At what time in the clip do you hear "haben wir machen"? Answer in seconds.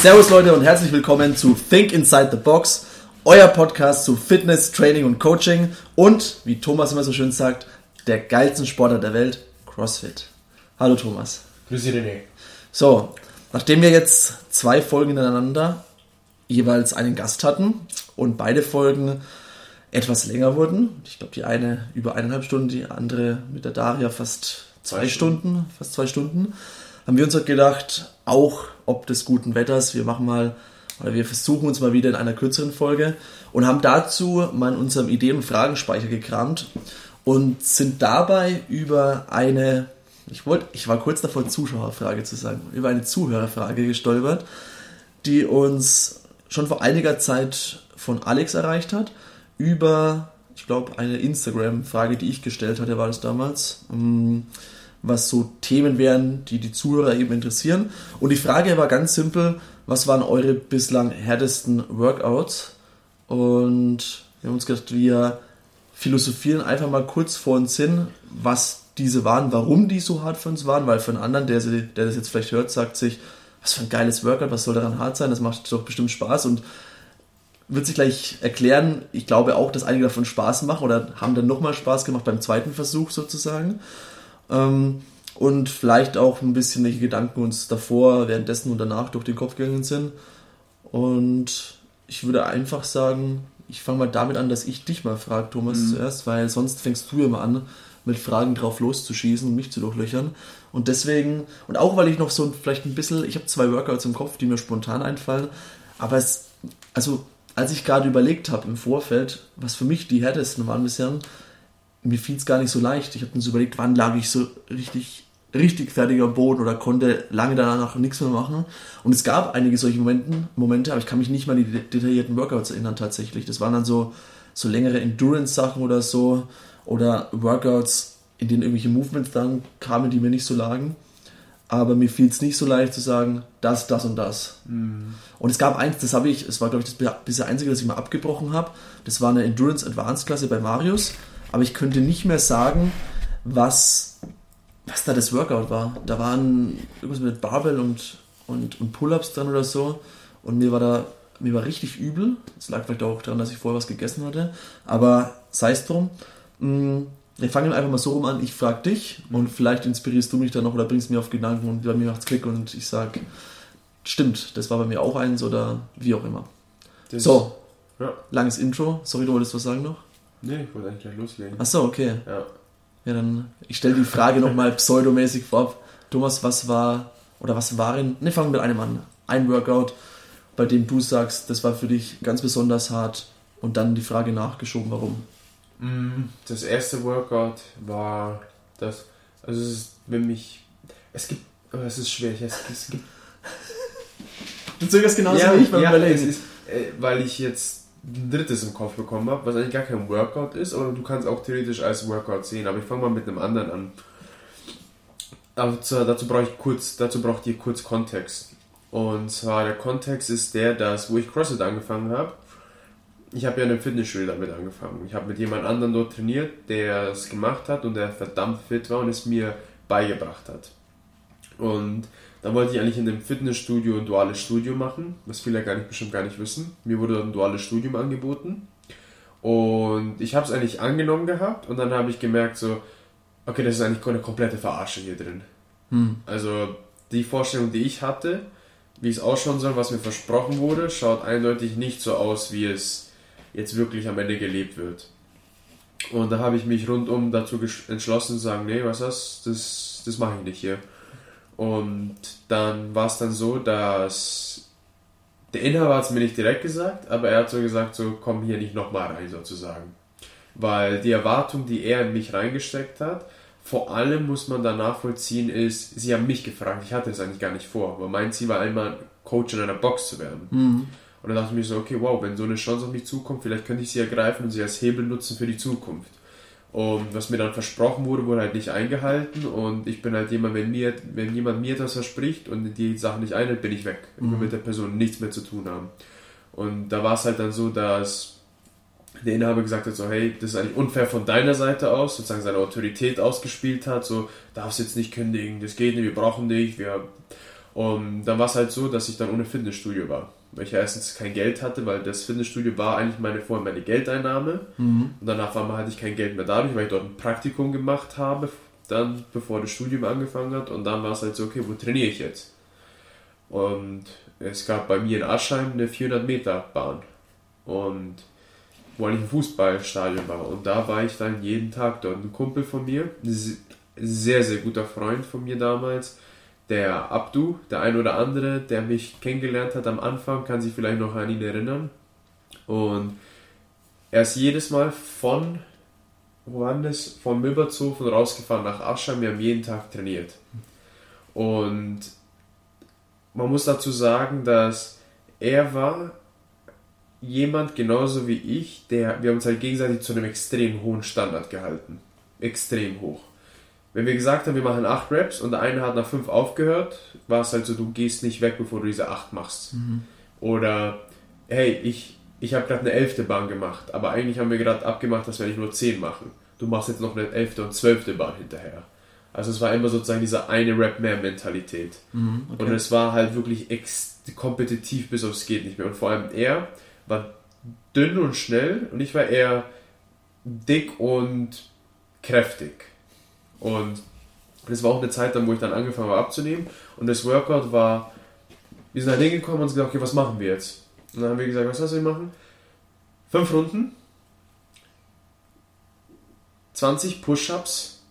354.46-354.86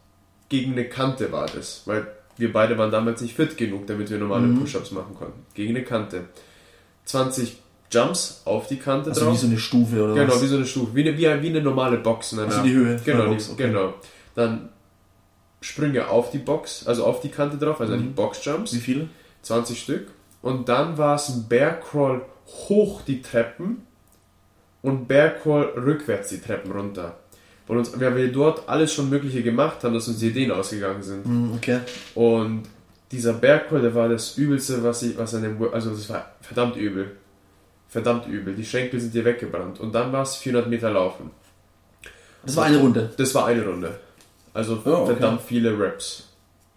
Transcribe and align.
gegen 0.49 0.73
eine 0.73 0.85
Kante 0.87 1.31
war 1.31 1.47
das, 1.47 1.83
weil 1.85 2.07
wir 2.37 2.51
beide 2.53 2.77
waren 2.77 2.91
damals 2.91 3.21
nicht 3.21 3.35
fit 3.35 3.57
genug, 3.57 3.87
damit 3.87 4.09
wir 4.09 4.17
normale 4.17 4.47
Mhm. 4.47 4.59
Push-Ups 4.59 4.91
machen 4.91 5.15
konnten. 5.15 5.45
Gegen 5.53 5.75
eine 5.75 5.83
Kante. 5.85 6.25
20 7.05 7.57
Jumps 7.91 8.41
auf 8.45 8.67
die 8.67 8.77
Kante 8.77 9.09
Also 9.09 9.25
drauf. 9.25 9.33
wie 9.33 9.37
so 9.37 9.47
eine 9.47 9.57
Stufe 9.59 10.03
oder 10.03 10.13
Genau, 10.13 10.33
was? 10.33 10.41
wie 10.43 10.47
so 10.47 10.55
eine 10.57 10.65
Stufe, 10.65 10.95
wie 10.95 11.07
eine, 11.07 11.17
wie, 11.17 11.27
eine- 11.27 11.41
wie 11.41 11.49
eine 11.49 11.61
normale 11.61 11.97
Box. 11.97 12.33
In 12.33 12.39
einer, 12.39 12.47
Also 12.49 12.63
die 12.63 12.73
Höhe 12.73 12.99
Genau, 13.03 13.23
der 13.23 13.29
Box, 13.29 13.47
die, 13.47 13.53
okay. 13.53 13.67
genau. 13.67 13.93
Dann 14.35 14.69
Sprünge 15.61 16.07
auf 16.07 16.31
die 16.31 16.37
Box, 16.37 16.87
also 16.87 17.05
auf 17.05 17.21
die 17.21 17.29
Kante 17.29 17.57
drauf, 17.57 17.81
also 17.81 17.95
die 17.97 18.03
Mhm. 18.03 18.13
Box-Jumps, 18.15 18.73
Wie 18.73 18.79
viele? 18.79 19.09
20 19.41 19.79
Stück. 19.81 20.07
Und 20.41 20.69
dann 20.69 20.97
war 20.97 21.15
es 21.15 21.29
ein 21.29 21.47
Bear 21.49 21.73
Crawl 21.79 22.21
hoch 22.69 23.01
die 23.01 23.21
Treppen 23.21 23.85
und 24.81 25.07
Bear 25.07 25.29
Crawl 25.31 25.65
rückwärts 25.75 26.29
die 26.29 26.39
Treppen 26.39 26.71
runter. 26.71 27.17
Von 27.67 27.77
uns, 27.77 27.91
weil 27.99 28.15
wir 28.15 28.31
dort 28.31 28.67
alles 28.67 28.93
schon 28.93 29.09
Mögliche 29.09 29.43
gemacht 29.43 29.83
haben, 29.83 29.93
dass 29.93 30.07
uns 30.07 30.17
die 30.19 30.29
Ideen 30.29 30.51
ausgegangen 30.51 31.03
sind. 31.03 31.25
Mhm, 31.25 31.53
okay. 31.55 31.79
Und 32.15 32.63
dieser 33.11 33.33
Bergcrawl, 33.33 33.81
der 33.81 33.93
war 33.93 34.09
das 34.09 34.37
Übelste, 34.37 34.83
was 34.83 35.03
ich, 35.03 35.17
was 35.17 35.35
an 35.35 35.43
dem, 35.43 35.57
also 35.73 35.91
das 35.91 36.09
war 36.09 36.31
verdammt 36.41 36.77
übel. 36.77 37.11
Verdammt 37.87 38.27
übel. 38.27 38.55
Die 38.55 38.65
Schenkel 38.65 38.99
sind 38.99 39.13
dir 39.13 39.25
weggebrannt. 39.25 39.79
Und 39.79 39.93
dann 39.93 40.11
war 40.11 40.23
es 40.23 40.35
400 40.37 40.69
Meter 40.69 40.89
Laufen. 40.91 41.31
Das 42.43 42.55
war 42.55 42.65
eine 42.65 42.77
Runde. 42.77 43.11
Das 43.17 43.33
war 43.35 43.45
eine 43.47 43.65
Runde. 43.65 43.99
Also 44.59 44.81
Oh, 44.85 44.89
okay. 44.89 45.05
verdammt 45.13 45.41
viele 45.41 45.77
Raps. 45.79 46.27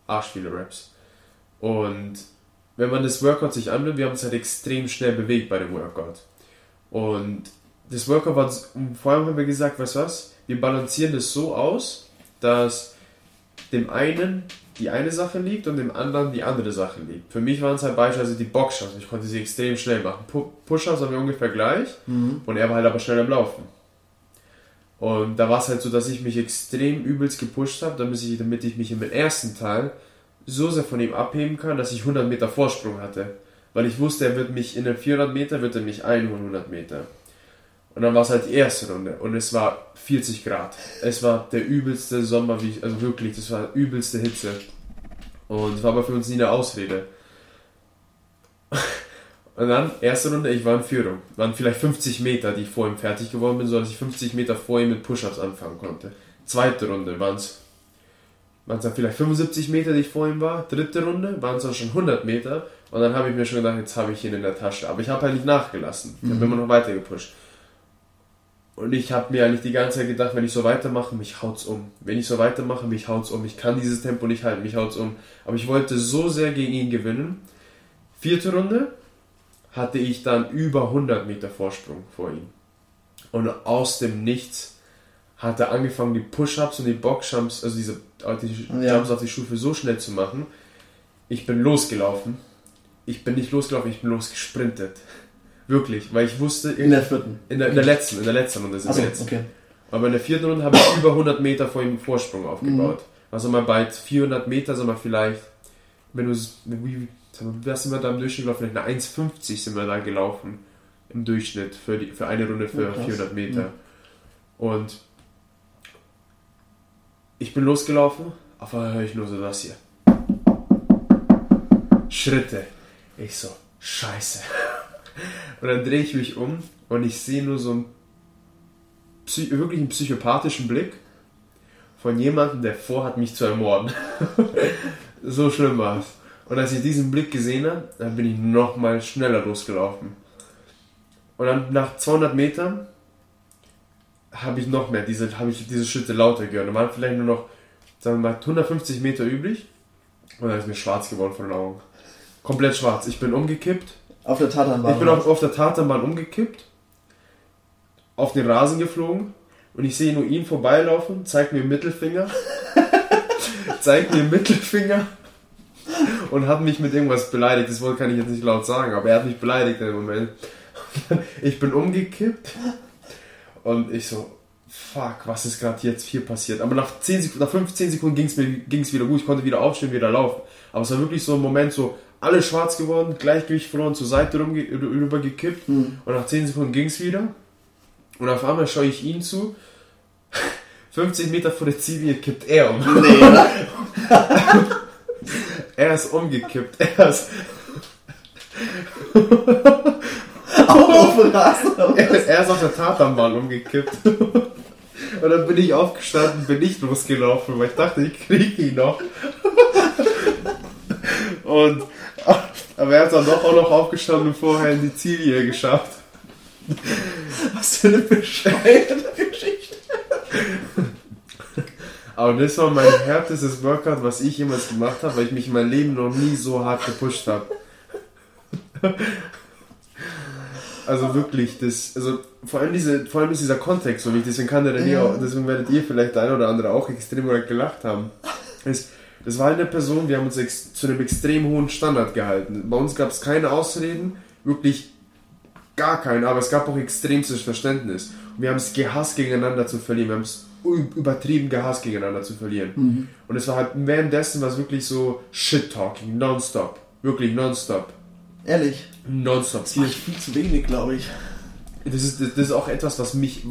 Arsch 0.06 0.26
viele 0.32 0.52
Raps. 0.52 0.90
Und 1.60 2.14
wenn 2.76 2.90
man 2.90 3.02
das 3.02 3.22
Workout 3.22 3.52
sich 3.52 3.70
annimmt, 3.70 3.96
wir 3.98 4.04
haben 4.06 4.12
uns 4.12 4.22
halt 4.22 4.32
extrem 4.34 4.88
schnell 4.88 5.12
bewegt 5.12 5.48
bei 5.48 5.58
dem 5.58 5.72
Workout. 5.74 6.20
Und 6.90 7.44
das 7.90 8.08
Workout 8.08 8.36
war, 8.36 8.50
vor 9.02 9.12
allem 9.12 9.26
haben 9.26 9.36
wir 9.36 9.44
gesagt, 9.44 9.78
weißt 9.78 9.96
du 9.96 9.98
was, 10.00 10.32
wir 10.46 10.60
balancieren 10.60 11.12
das 11.12 11.32
so 11.32 11.54
aus, 11.54 12.08
dass 12.40 12.94
dem 13.72 13.90
einen 13.90 14.44
die 14.78 14.88
eine 14.88 15.10
Sache 15.12 15.38
liegt 15.38 15.66
und 15.66 15.76
dem 15.76 15.94
anderen 15.94 16.32
die 16.32 16.42
andere 16.42 16.72
Sache 16.72 17.00
liegt. 17.02 17.30
Für 17.32 17.40
mich 17.40 17.60
waren 17.60 17.74
es 17.76 17.82
halt 17.82 17.94
beispielsweise 17.94 18.36
die 18.36 18.44
Boxshots, 18.44 18.92
ich 18.98 19.08
konnte 19.08 19.26
sie 19.26 19.40
extrem 19.40 19.76
schnell 19.76 20.02
machen. 20.02 20.24
Pu- 20.32 20.48
Push-Ups 20.66 21.00
haben 21.02 21.10
wir 21.12 21.18
ungefähr 21.18 21.50
gleich 21.50 21.88
Mhm. 22.06 22.40
und 22.46 22.56
er 22.56 22.68
war 22.68 22.76
halt 22.76 22.86
aber 22.86 22.98
schnell 22.98 23.20
am 23.20 23.28
Laufen. 23.28 23.64
Und 25.02 25.36
da 25.36 25.48
war 25.48 25.58
es 25.58 25.66
halt 25.66 25.82
so, 25.82 25.90
dass 25.90 26.08
ich 26.08 26.20
mich 26.20 26.36
extrem 26.36 27.02
übelst 27.02 27.40
gepusht 27.40 27.82
habe, 27.82 27.96
damit 27.98 28.22
ich, 28.22 28.38
damit 28.38 28.62
ich 28.62 28.76
mich 28.76 28.92
im 28.92 29.02
ersten 29.02 29.58
Teil 29.58 29.90
so 30.46 30.70
sehr 30.70 30.84
von 30.84 31.00
ihm 31.00 31.12
abheben 31.12 31.56
kann, 31.56 31.76
dass 31.76 31.90
ich 31.90 32.02
100 32.02 32.28
Meter 32.28 32.48
Vorsprung 32.48 33.00
hatte. 33.00 33.34
Weil 33.74 33.86
ich 33.86 33.98
wusste, 33.98 34.26
er 34.26 34.36
wird 34.36 34.50
mich 34.50 34.76
in 34.76 34.84
den 34.84 34.96
400 34.96 35.34
Meter, 35.34 35.60
wird 35.60 35.74
er 35.74 35.82
mich 35.82 36.04
einholen, 36.04 36.42
100 36.42 36.70
Meter. 36.70 37.00
Und 37.96 38.02
dann 38.02 38.14
war 38.14 38.22
es 38.22 38.30
halt 38.30 38.48
die 38.48 38.54
erste 38.54 38.92
Runde 38.92 39.16
und 39.18 39.34
es 39.34 39.52
war 39.52 39.88
40 39.96 40.44
Grad. 40.44 40.76
Es 41.02 41.20
war 41.24 41.48
der 41.50 41.66
übelste 41.66 42.22
Sommer, 42.22 42.62
wie 42.62 42.70
ich, 42.70 42.84
also 42.84 43.00
wirklich, 43.00 43.34
das 43.34 43.50
war 43.50 43.72
übelste 43.74 44.20
Hitze. 44.20 44.52
Und 45.48 45.78
es 45.78 45.82
war 45.82 45.90
aber 45.90 46.04
für 46.04 46.12
uns 46.12 46.28
nie 46.28 46.34
eine 46.34 46.50
Ausrede. 46.50 47.06
Und 49.54 49.68
dann, 49.68 49.90
erste 50.00 50.30
Runde, 50.30 50.50
ich 50.50 50.64
war 50.64 50.76
in 50.76 50.82
Führung. 50.82 51.18
Waren 51.36 51.54
vielleicht 51.54 51.78
50 51.80 52.20
Meter, 52.20 52.52
die 52.52 52.62
ich 52.62 52.68
vor 52.68 52.88
ihm 52.88 52.96
fertig 52.96 53.30
geworden 53.30 53.58
bin, 53.58 53.66
sodass 53.66 53.90
ich 53.90 53.98
50 53.98 54.34
Meter 54.34 54.56
vor 54.56 54.80
ihm 54.80 54.90
mit 54.90 55.02
Push-Ups 55.02 55.38
anfangen 55.38 55.78
konnte. 55.78 56.12
Zweite 56.46 56.88
Runde 56.88 57.20
waren 57.20 57.36
es 57.36 57.62
waren 58.66 58.78
es 58.78 58.84
dann 58.84 58.94
vielleicht 58.94 59.16
75 59.16 59.68
Meter, 59.70 59.92
die 59.92 60.00
ich 60.00 60.08
vor 60.08 60.28
ihm 60.28 60.40
war. 60.40 60.66
Dritte 60.68 61.04
Runde 61.04 61.40
waren 61.42 61.56
es 61.56 61.64
dann 61.64 61.74
schon 61.74 61.88
100 61.88 62.24
Meter. 62.24 62.66
Und 62.90 63.00
dann 63.00 63.14
habe 63.14 63.30
ich 63.30 63.34
mir 63.34 63.44
schon 63.44 63.62
gedacht, 63.62 63.78
jetzt 63.78 63.96
habe 63.96 64.12
ich 64.12 64.24
ihn 64.24 64.34
in 64.34 64.42
der 64.42 64.56
Tasche. 64.56 64.88
Aber 64.88 65.00
ich 65.00 65.08
habe 65.08 65.22
halt 65.22 65.34
nicht 65.34 65.46
nachgelassen. 65.46 66.16
Ich 66.22 66.30
habe 66.30 66.44
immer 66.44 66.56
noch 66.56 66.68
weiter 66.68 66.92
gepusht. 66.94 67.32
Und 68.76 68.92
ich 68.92 69.12
habe 69.12 69.32
mir 69.32 69.44
eigentlich 69.44 69.62
die 69.62 69.72
ganze 69.72 69.98
Zeit 69.98 70.08
gedacht, 70.08 70.34
wenn 70.34 70.44
ich 70.44 70.52
so 70.52 70.64
weitermache, 70.64 71.14
mich 71.14 71.42
haut's 71.42 71.64
um. 71.64 71.90
Wenn 72.00 72.18
ich 72.18 72.26
so 72.26 72.38
weitermache, 72.38 72.86
mich 72.86 73.08
haut's 73.08 73.30
um. 73.30 73.44
Ich 73.44 73.56
kann 73.56 73.80
dieses 73.80 74.02
Tempo 74.02 74.26
nicht 74.26 74.44
halten, 74.44 74.62
mich 74.62 74.76
haut's 74.76 74.96
um. 74.96 75.16
Aber 75.44 75.56
ich 75.56 75.66
wollte 75.66 75.98
so 75.98 76.28
sehr 76.28 76.52
gegen 76.52 76.72
ihn 76.72 76.90
gewinnen. 76.90 77.42
Vierte 78.18 78.52
Runde 78.52 78.92
hatte 79.72 79.98
ich 79.98 80.22
dann 80.22 80.50
über 80.50 80.84
100 80.88 81.26
Meter 81.26 81.48
Vorsprung 81.48 82.04
vor 82.14 82.30
ihm. 82.30 82.48
Und 83.30 83.48
aus 83.66 83.98
dem 83.98 84.24
Nichts 84.24 84.76
hat 85.38 85.58
er 85.60 85.72
angefangen, 85.72 86.14
die 86.14 86.20
Push-Ups 86.20 86.78
und 86.80 86.84
die 86.86 86.92
Box-Jumps, 86.92 87.64
also 87.64 87.76
diese 87.76 88.00
die 88.42 88.66
Ja. 88.84 88.96
Jumps 88.96 89.10
auf 89.10 89.20
die 89.20 89.28
Stufe 89.28 89.56
so 89.56 89.74
schnell 89.74 89.98
zu 89.98 90.12
machen. 90.12 90.46
Ich 91.28 91.46
bin 91.46 91.60
losgelaufen. 91.62 92.36
Ich 93.06 93.24
bin 93.24 93.34
nicht 93.34 93.50
losgelaufen, 93.50 93.90
ich 93.90 94.02
bin 94.02 94.10
losgesprintet. 94.10 94.98
Wirklich, 95.66 96.12
weil 96.14 96.26
ich 96.26 96.38
wusste, 96.38 96.70
In 96.72 96.90
der 96.90 97.02
vierten. 97.02 97.38
in 97.48 97.58
der, 97.58 97.68
in 97.70 97.74
der 97.74 97.84
letzten, 97.84 98.18
in 98.18 98.24
der 98.24 98.32
letzten 98.34 98.62
Runde 98.62 98.78
sind 98.78 98.94
wir 98.96 99.04
jetzt. 99.04 99.22
okay. 99.22 99.40
Aber 99.90 100.06
in 100.06 100.12
der 100.12 100.20
vierten 100.20 100.44
Runde 100.44 100.64
habe 100.64 100.76
ich 100.76 100.96
über 100.98 101.10
100 101.10 101.40
Meter 101.40 101.66
vor 101.66 101.82
ihm 101.82 101.98
Vorsprung 101.98 102.46
aufgebaut. 102.46 102.98
Mhm. 102.98 103.04
Also 103.32 103.48
mal 103.48 103.62
bei 103.62 103.86
400 103.90 104.46
Meter, 104.46 104.74
sagen 104.76 104.88
wir 104.88 104.96
vielleicht, 104.96 105.40
wenn 106.12 106.26
du, 106.26 106.34
wie, 106.64 107.08
was 107.64 107.82
sind 107.82 107.92
wir 107.92 107.98
da 107.98 108.10
im 108.10 108.18
Durchschnitt 108.18 108.46
gelaufen? 108.46 108.70
Vielleicht 108.72 108.86
eine 108.86 109.30
1,50 109.30 109.56
sind 109.56 109.76
wir 109.76 109.86
da 109.86 109.98
gelaufen. 109.98 110.58
Im 111.08 111.24
Durchschnitt 111.24 111.74
für, 111.74 111.98
die, 111.98 112.12
für 112.12 112.26
eine 112.26 112.46
Runde 112.46 112.68
für 112.68 112.90
Oh, 112.90 112.92
krass. 112.92 113.04
400 113.04 113.34
Meter. 113.34 113.72
Und 114.58 115.00
ich 117.38 117.52
bin 117.52 117.64
losgelaufen, 117.64 118.32
auf 118.58 118.72
einmal 118.74 118.94
höre 118.94 119.02
ich 119.02 119.14
nur 119.14 119.26
so 119.26 119.40
das 119.40 119.62
hier. 119.62 119.74
Schritte. 122.08 122.66
Ich 123.18 123.36
so, 123.36 123.48
scheiße. 123.80 124.44
Und 125.60 125.68
dann 125.68 125.84
drehe 125.84 126.00
ich 126.00 126.14
mich 126.14 126.36
um 126.36 126.58
und 126.88 127.04
ich 127.04 127.20
sehe 127.20 127.42
nur 127.42 127.58
so 127.58 127.70
einen 127.72 127.84
Psy 129.26 129.50
wirklich 129.50 129.78
einen 129.78 129.88
psychopathischen 129.88 130.66
Blick 130.66 130.94
von 131.98 132.18
jemandem, 132.18 132.62
der 132.62 132.74
vorhat, 132.74 133.16
mich 133.16 133.34
zu 133.34 133.44
ermorden. 133.44 133.92
so 135.22 135.50
schlimm 135.50 135.78
war 135.78 136.00
es. 136.00 136.06
Und 136.46 136.58
als 136.58 136.72
ich 136.72 136.82
diesen 136.82 137.10
Blick 137.10 137.30
gesehen 137.30 137.66
habe, 137.66 137.88
dann 137.98 138.16
bin 138.16 138.26
ich 138.26 138.38
nochmal 138.38 139.00
schneller 139.00 139.44
losgelaufen. 139.44 140.16
Und 141.36 141.46
dann 141.46 141.72
nach 141.72 141.96
200 141.96 142.34
Metern 142.34 142.86
habe 144.32 144.60
ich 144.60 144.66
noch 144.66 144.90
mehr, 144.90 145.02
diese, 145.02 145.38
habe 145.38 145.50
ich 145.50 145.66
diese 145.66 145.84
Schritte 145.84 146.12
lauter 146.12 146.46
gehört. 146.46 146.68
Und 146.68 146.74
waren 146.74 146.90
vielleicht 146.92 147.16
nur 147.16 147.26
noch, 147.26 147.48
sagen 148.00 148.22
wir 148.22 148.30
mal, 148.30 148.38
150 148.38 149.00
Meter 149.00 149.24
übrig. 149.24 149.66
Und 150.40 150.48
dann 150.48 150.58
ist 150.58 150.66
mir 150.66 150.74
schwarz 150.74 151.10
geworden 151.10 151.34
vor 151.34 151.46
den 151.46 151.54
Augen. 151.54 151.80
Komplett 152.42 152.76
schwarz. 152.76 153.06
Ich 153.06 153.20
bin 153.20 153.32
umgekippt. 153.34 153.94
Auf 154.24 154.38
der 154.38 154.50
Tatanbahn. 154.50 154.92
Ich 154.92 154.98
bin 154.98 155.08
auf, 155.08 155.26
auf 155.26 155.40
der 155.40 155.52
Tatanbahn 155.52 156.02
umgekippt. 156.02 156.64
Auf 158.16 158.32
den 158.32 158.50
Rasen 158.50 158.78
geflogen. 158.78 159.34
Und 159.74 159.84
ich 159.84 159.96
sehe 159.96 160.12
nur 160.12 160.24
ihn 160.24 160.44
vorbeilaufen, 160.44 161.24
zeigt 161.24 161.52
mir 161.52 161.60
den 161.60 161.68
Mittelfinger. 161.68 162.28
Zeigt 163.82 164.10
mir 164.12 164.18
den 164.22 164.30
Mittelfinger. 164.30 165.06
Und 166.30 166.46
hat 166.46 166.60
mich 166.62 166.78
mit 166.78 166.94
irgendwas 166.94 167.30
beleidigt. 167.30 167.68
Das 167.68 167.80
Wort 167.80 167.98
kann 167.98 168.10
ich 168.10 168.16
jetzt 168.16 168.28
nicht 168.30 168.44
laut 168.44 168.64
sagen, 168.64 168.94
aber 168.94 169.10
er 169.10 169.16
hat 169.16 169.26
mich 169.26 169.36
beleidigt 169.38 169.80
in 169.80 169.86
dem 169.86 169.96
Moment. 169.96 170.30
Ich 171.42 171.58
bin 171.58 171.72
umgekippt. 171.72 172.52
Und 173.64 173.92
ich 173.92 174.06
so, 174.06 174.30
fuck, 174.68 175.16
was 175.26 175.44
ist 175.44 175.60
gerade 175.60 175.78
jetzt 175.86 176.06
hier 176.06 176.24
passiert? 176.24 176.60
Aber 176.60 176.74
nach, 176.74 177.00
10 177.00 177.22
Sekunden, 177.22 177.44
nach 177.44 177.50
15 177.50 177.90
Sekunden 177.90 178.14
ging 178.16 178.26
es 178.26 178.36
mir 178.36 178.46
ging's 178.46 178.92
wieder 178.92 179.04
gut, 179.04 179.20
ich 179.20 179.26
konnte 179.26 179.44
wieder 179.44 179.60
aufstehen, 179.60 179.92
wieder 179.92 180.10
laufen. 180.10 180.40
Aber 180.72 180.82
es 180.82 180.90
war 180.90 180.98
wirklich 181.00 181.22
so 181.24 181.34
ein 181.34 181.40
Moment, 181.40 181.72
so 181.72 181.98
alles 182.20 182.46
schwarz 182.48 182.76
geworden, 182.76 183.16
Gleichgewicht 183.18 183.68
verloren, 183.68 183.94
zur 183.94 184.06
Seite 184.06 184.38
rumge 184.38 184.62
rüber 184.70 185.18
gekippt 185.18 185.68
Mhm. 185.68 185.98
und 186.04 186.14
nach 186.14 186.26
10 186.26 186.46
Sekunden 186.46 186.72
ging 186.72 186.86
es 186.86 187.00
wieder. 187.00 187.28
Und 188.18 188.28
auf 188.28 188.44
einmal 188.44 188.66
schaue 188.68 188.86
ich 188.86 189.02
ihn 189.04 189.20
zu. 189.22 189.54
50 190.92 191.30
Meter 191.30 191.50
vor 191.50 191.66
der 191.66 191.78
Ziellinie 191.78 192.14
kippt 192.14 192.48
er 192.48 192.70
um. 192.70 192.78
Nee? 192.80 193.08
Er 195.76 195.94
ist 195.94 196.12
umgekippt. 196.12 196.76
Er 196.80 197.08
ist, 197.08 197.28
Auch 200.66 200.88
auf 200.88 201.16
dem 201.16 201.30
Rasen. 201.30 201.72
oder 201.74 201.96
er, 201.96 202.10
was? 202.10 202.24
er 202.24 202.42
ist 202.42 202.50
auf 202.50 202.60
der 202.60 202.74
Tatanbahn 202.74 203.32
umgekippt. 203.34 203.92
Und 204.04 205.30
dann 205.30 205.46
bin 205.46 205.56
ich 205.58 205.72
aufgestanden, 205.72 206.44
bin 206.46 206.58
nicht 206.58 206.80
losgelaufen, 206.82 207.58
weil 207.58 207.68
ich 207.68 207.74
dachte, 207.74 208.02
ich 208.02 208.26
kriege 208.26 208.62
ihn 208.62 208.74
noch. 208.74 209.00
Und, 211.44 211.84
aber 212.76 212.94
er 212.96 213.04
hat 213.04 213.12
dann 213.12 213.24
doch 213.24 213.44
auch 213.44 213.54
noch 213.54 213.70
aufgestanden 213.70 214.28
und 214.28 214.36
vorher 214.36 214.72
in 214.72 214.82
die 214.82 214.94
Ziellinie 214.94 215.46
geschafft. 215.46 215.92
Was 217.54 217.76
für 217.78 217.88
eine 217.88 217.98
bescheuerte 217.98 218.96
Geschichte. 219.16 219.76
Aber 222.16 222.34
das 222.34 222.58
war 222.58 222.70
mein 222.70 222.86
härtestes 223.04 223.62
Workout, 223.62 224.02
was 224.02 224.20
ich 224.20 224.38
jemals 224.38 224.68
gemacht 224.68 225.02
habe, 225.02 225.16
weil 225.16 225.26
ich 225.26 225.32
mich 225.32 225.46
in 225.46 225.52
meinem 225.54 225.70
Leben 225.70 225.94
noch 225.94 226.14
nie 226.14 226.36
so 226.36 226.64
hart 226.64 226.84
gepusht 226.84 227.26
habe. 227.26 227.46
Also 230.86 231.14
wirklich, 231.14 231.58
das, 231.58 231.92
also 231.94 232.18
vor 232.44 232.60
allem 232.60 232.72
diese, 232.72 233.06
vor 233.06 233.20
allem 233.20 233.30
ist 233.30 233.40
dieser 233.40 233.54
Kontext 233.54 234.06
und 234.06 234.16
ich, 234.16 234.24
deswegen 234.24 234.48
kann 234.48 234.64
der 234.64 234.74
René 234.74 234.92
Ja. 234.92 235.02
auch, 235.04 235.16
deswegen 235.20 235.46
werdet 235.46 235.70
ihr 235.70 235.82
vielleicht 235.84 236.16
der 236.16 236.22
eine 236.22 236.36
oder 236.36 236.48
andere 236.48 236.70
auch 236.70 236.88
extrem 236.90 237.28
gelacht 237.46 237.84
haben. 237.84 238.10
Es, 238.64 238.88
das 239.24 239.38
war 239.38 239.52
eine 239.52 239.64
Person, 239.66 240.08
wir 240.08 240.18
haben 240.18 240.26
uns 240.26 240.72
zu 240.72 240.88
einem 240.88 241.00
extrem 241.00 241.46
hohen 241.46 241.68
Standard 241.68 242.14
gehalten. 242.14 242.68
Bei 242.68 242.76
uns 242.76 242.96
gab 242.96 243.10
es 243.10 243.20
keine 243.20 243.50
Ausreden, 243.52 244.16
wirklich 244.44 244.92
gar 245.82 246.00
keine, 246.00 246.28
aber 246.28 246.38
es 246.38 246.50
gab 246.50 246.68
auch 246.68 246.76
extremstes 246.76 247.42
Verständnis. 247.42 248.12
Und 248.36 248.42
wir 248.42 248.50
haben 248.50 248.56
es 248.56 248.72
gehasst, 248.72 249.16
gegeneinander 249.16 249.66
zu 249.66 249.78
verlieren. 249.78 250.08
Wir 250.08 250.14
haben 250.14 250.22
es 250.22 250.46
übertrieben 250.96 251.48
gehasst, 251.48 251.82
gegeneinander 251.82 252.22
zu 252.22 252.34
verlieren. 252.34 253.08
Und 253.26 253.36
es 253.36 253.48
war 253.48 253.56
halt 253.56 253.70
währenddessen 253.74 254.40
war 254.40 254.48
es 254.48 254.58
wirklich 254.58 254.86
so 254.86 255.20
Shit-Talking, 255.32 256.16
nonstop. 256.18 256.78
Wirklich 257.02 257.34
nonstop. 257.34 257.92
Ehrlich. 258.44 258.88
Nonstop. 259.08 259.64
Das 259.64 259.76
war 259.76 259.86
ich 259.86 259.96
viel 259.96 260.16
zu 260.16 260.34
wenig, 260.36 260.66
glaube 260.66 260.94
ich. 260.94 261.08
Das 261.84 262.04
ist, 262.04 262.20
das, 262.20 262.28
das 262.28 262.46
ist 262.46 262.52
auch 262.52 262.68
etwas, 262.68 262.96
was 263.00 263.14
mich, 263.14 263.44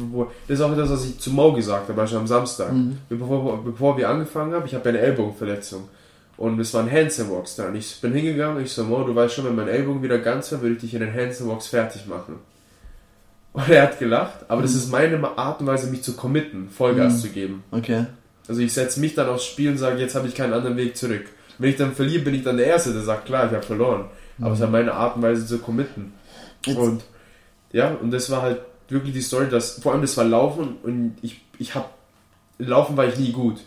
das 0.48 0.58
ist 0.58 0.64
auch 0.64 0.72
etwas, 0.72 0.90
was 0.90 1.04
ich 1.04 1.18
zu 1.18 1.30
Mau 1.32 1.52
gesagt 1.52 1.90
habe, 1.90 2.08
schon 2.08 2.18
am 2.18 2.26
Samstag. 2.26 2.72
Bevor, 3.10 3.62
bevor 3.62 3.98
wir 3.98 4.08
angefangen 4.08 4.54
haben, 4.54 4.64
ich 4.64 4.74
habe 4.74 4.88
eine 4.88 5.00
Ellbogenverletzung. 5.00 5.82
Und 6.36 6.58
es 6.60 6.72
waren 6.74 6.90
Hands 6.90 7.30
Walks 7.30 7.56
da. 7.56 7.68
Und 7.68 7.76
ich 7.76 8.00
bin 8.00 8.12
hingegangen, 8.14 8.62
ich 8.62 8.72
so, 8.72 8.84
Mo, 8.84 9.04
du 9.04 9.14
weißt 9.14 9.34
schon, 9.34 9.44
wenn 9.44 9.54
mein 9.54 9.68
Ellbogen 9.68 10.02
wieder 10.02 10.18
ganz 10.18 10.50
wäre, 10.50 10.62
würde 10.62 10.74
ich 10.76 10.80
dich 10.80 10.94
in 10.94 11.00
den 11.00 11.14
Hands 11.14 11.46
Walks 11.46 11.66
fertig 11.68 12.06
machen. 12.06 12.36
Und 13.52 13.68
er 13.68 13.82
hat 13.82 13.98
gelacht, 13.98 14.46
aber 14.48 14.62
das 14.62 14.74
ist 14.74 14.90
meine 14.90 15.22
Art 15.36 15.60
und 15.60 15.66
Weise, 15.66 15.88
mich 15.90 16.02
zu 16.02 16.14
committen, 16.16 16.70
Vollgas 16.70 17.20
zu 17.20 17.28
geben. 17.28 17.62
Okay. 17.70 18.06
Also 18.48 18.62
ich 18.62 18.72
setze 18.72 18.98
mich 18.98 19.14
dann 19.14 19.28
aufs 19.28 19.44
Spiel 19.44 19.68
und 19.70 19.76
sage, 19.76 20.00
jetzt 20.00 20.14
habe 20.14 20.26
ich 20.26 20.34
keinen 20.34 20.54
anderen 20.54 20.78
Weg 20.78 20.96
zurück. 20.96 21.26
Wenn 21.58 21.68
ich 21.68 21.76
dann 21.76 21.92
verliere, 21.94 22.22
bin 22.24 22.34
ich 22.34 22.44
dann 22.44 22.56
der 22.56 22.64
Erste, 22.66 22.94
der 22.94 23.02
sagt, 23.02 23.26
klar, 23.26 23.46
ich 23.48 23.52
habe 23.52 23.62
verloren. 23.62 24.06
Aber 24.40 24.52
es 24.52 24.58
ist 24.58 24.62
halt 24.62 24.72
meine 24.72 24.94
Art 24.94 25.16
und 25.16 25.22
Weise 25.22 25.46
zu 25.46 25.58
committen. 25.58 26.14
Jetzt- 26.64 26.78
Und 26.78 27.04
ja, 27.72 27.90
und 28.00 28.10
das 28.10 28.30
war 28.30 28.40
halt 28.40 28.60
wirklich 28.88 29.12
die 29.12 29.20
Story, 29.20 29.48
dass 29.50 29.78
vor 29.82 29.92
allem 29.92 30.00
das 30.00 30.16
war 30.16 30.24
Laufen 30.24 30.76
und 30.82 31.16
ich, 31.20 31.42
ich 31.58 31.74
habe 31.74 31.86
Laufen 32.58 32.96
war 32.96 33.06
ich 33.06 33.18
nie 33.18 33.32
gut. 33.32 33.60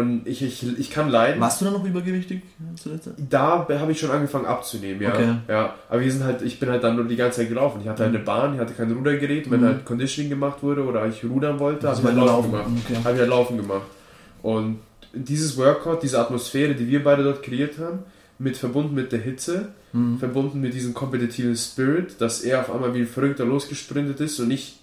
Und 0.00 0.26
ich, 0.26 0.42
ich, 0.42 0.78
ich 0.78 0.90
kann 0.90 1.08
leiden. 1.10 1.40
Warst 1.40 1.60
du 1.60 1.64
dann 1.66 1.74
noch 1.74 1.84
übergewichtig 1.84 2.42
zuletzt? 2.76 3.10
Da 3.30 3.66
habe 3.68 3.92
ich 3.92 4.00
schon 4.00 4.10
angefangen 4.10 4.46
abzunehmen, 4.46 5.00
ja. 5.02 5.10
Okay. 5.14 5.34
ja. 5.48 5.74
Aber 5.88 6.00
wir 6.00 6.10
sind 6.10 6.24
halt, 6.24 6.42
ich 6.42 6.58
bin 6.58 6.68
halt 6.70 6.82
dann 6.82 6.96
nur 6.96 7.04
die 7.06 7.16
ganze 7.16 7.40
Zeit 7.40 7.48
gelaufen. 7.48 7.80
Ich 7.82 7.88
hatte 7.88 8.04
halt 8.04 8.14
eine 8.14 8.24
Bahn, 8.24 8.54
ich 8.54 8.60
hatte 8.60 8.74
kein 8.74 8.90
Rudergerät. 8.92 9.46
Und 9.46 9.52
wenn 9.52 9.60
Mhm. 9.60 9.64
halt 9.66 9.84
Conditioning 9.84 10.30
gemacht 10.30 10.62
wurde 10.62 10.84
oder 10.84 11.06
ich 11.06 11.24
rudern 11.24 11.58
wollte, 11.58 11.86
habe 11.86 11.96
Also 11.96 12.02
ich 12.02 12.08
halt 12.08 12.16
Laufen 12.16 12.50
laufen- 12.52 12.64
gemacht. 12.66 12.82
okay. 12.88 12.96
Habe 13.04 13.14
ich 13.14 13.20
halt 13.20 13.30
Laufen 13.30 13.56
gemacht. 13.56 13.82
Und 14.42 14.78
dieses 15.12 15.56
Workout, 15.56 16.02
diese 16.02 16.18
Atmosphäre, 16.18 16.74
die 16.74 16.88
wir 16.88 17.02
beide 17.04 17.22
dort 17.24 17.42
kreiert 17.42 17.78
haben, 17.78 18.00
mit 18.38 18.56
verbunden 18.56 18.94
mit 18.94 19.12
der 19.12 19.20
Hitze, 19.20 19.68
Mhm. 19.92 20.18
verbunden 20.18 20.60
mit 20.60 20.72
diesem 20.72 20.94
kompetitiven 20.94 21.54
Spirit, 21.56 22.20
dass 22.20 22.40
er 22.42 22.60
auf 22.60 22.72
einmal 22.72 22.94
wie 22.94 23.00
ein 23.00 23.06
Verrückter 23.06 23.44
losgesprintet 23.44 24.20
ist 24.20 24.38
und 24.40 24.50
ich 24.50 24.79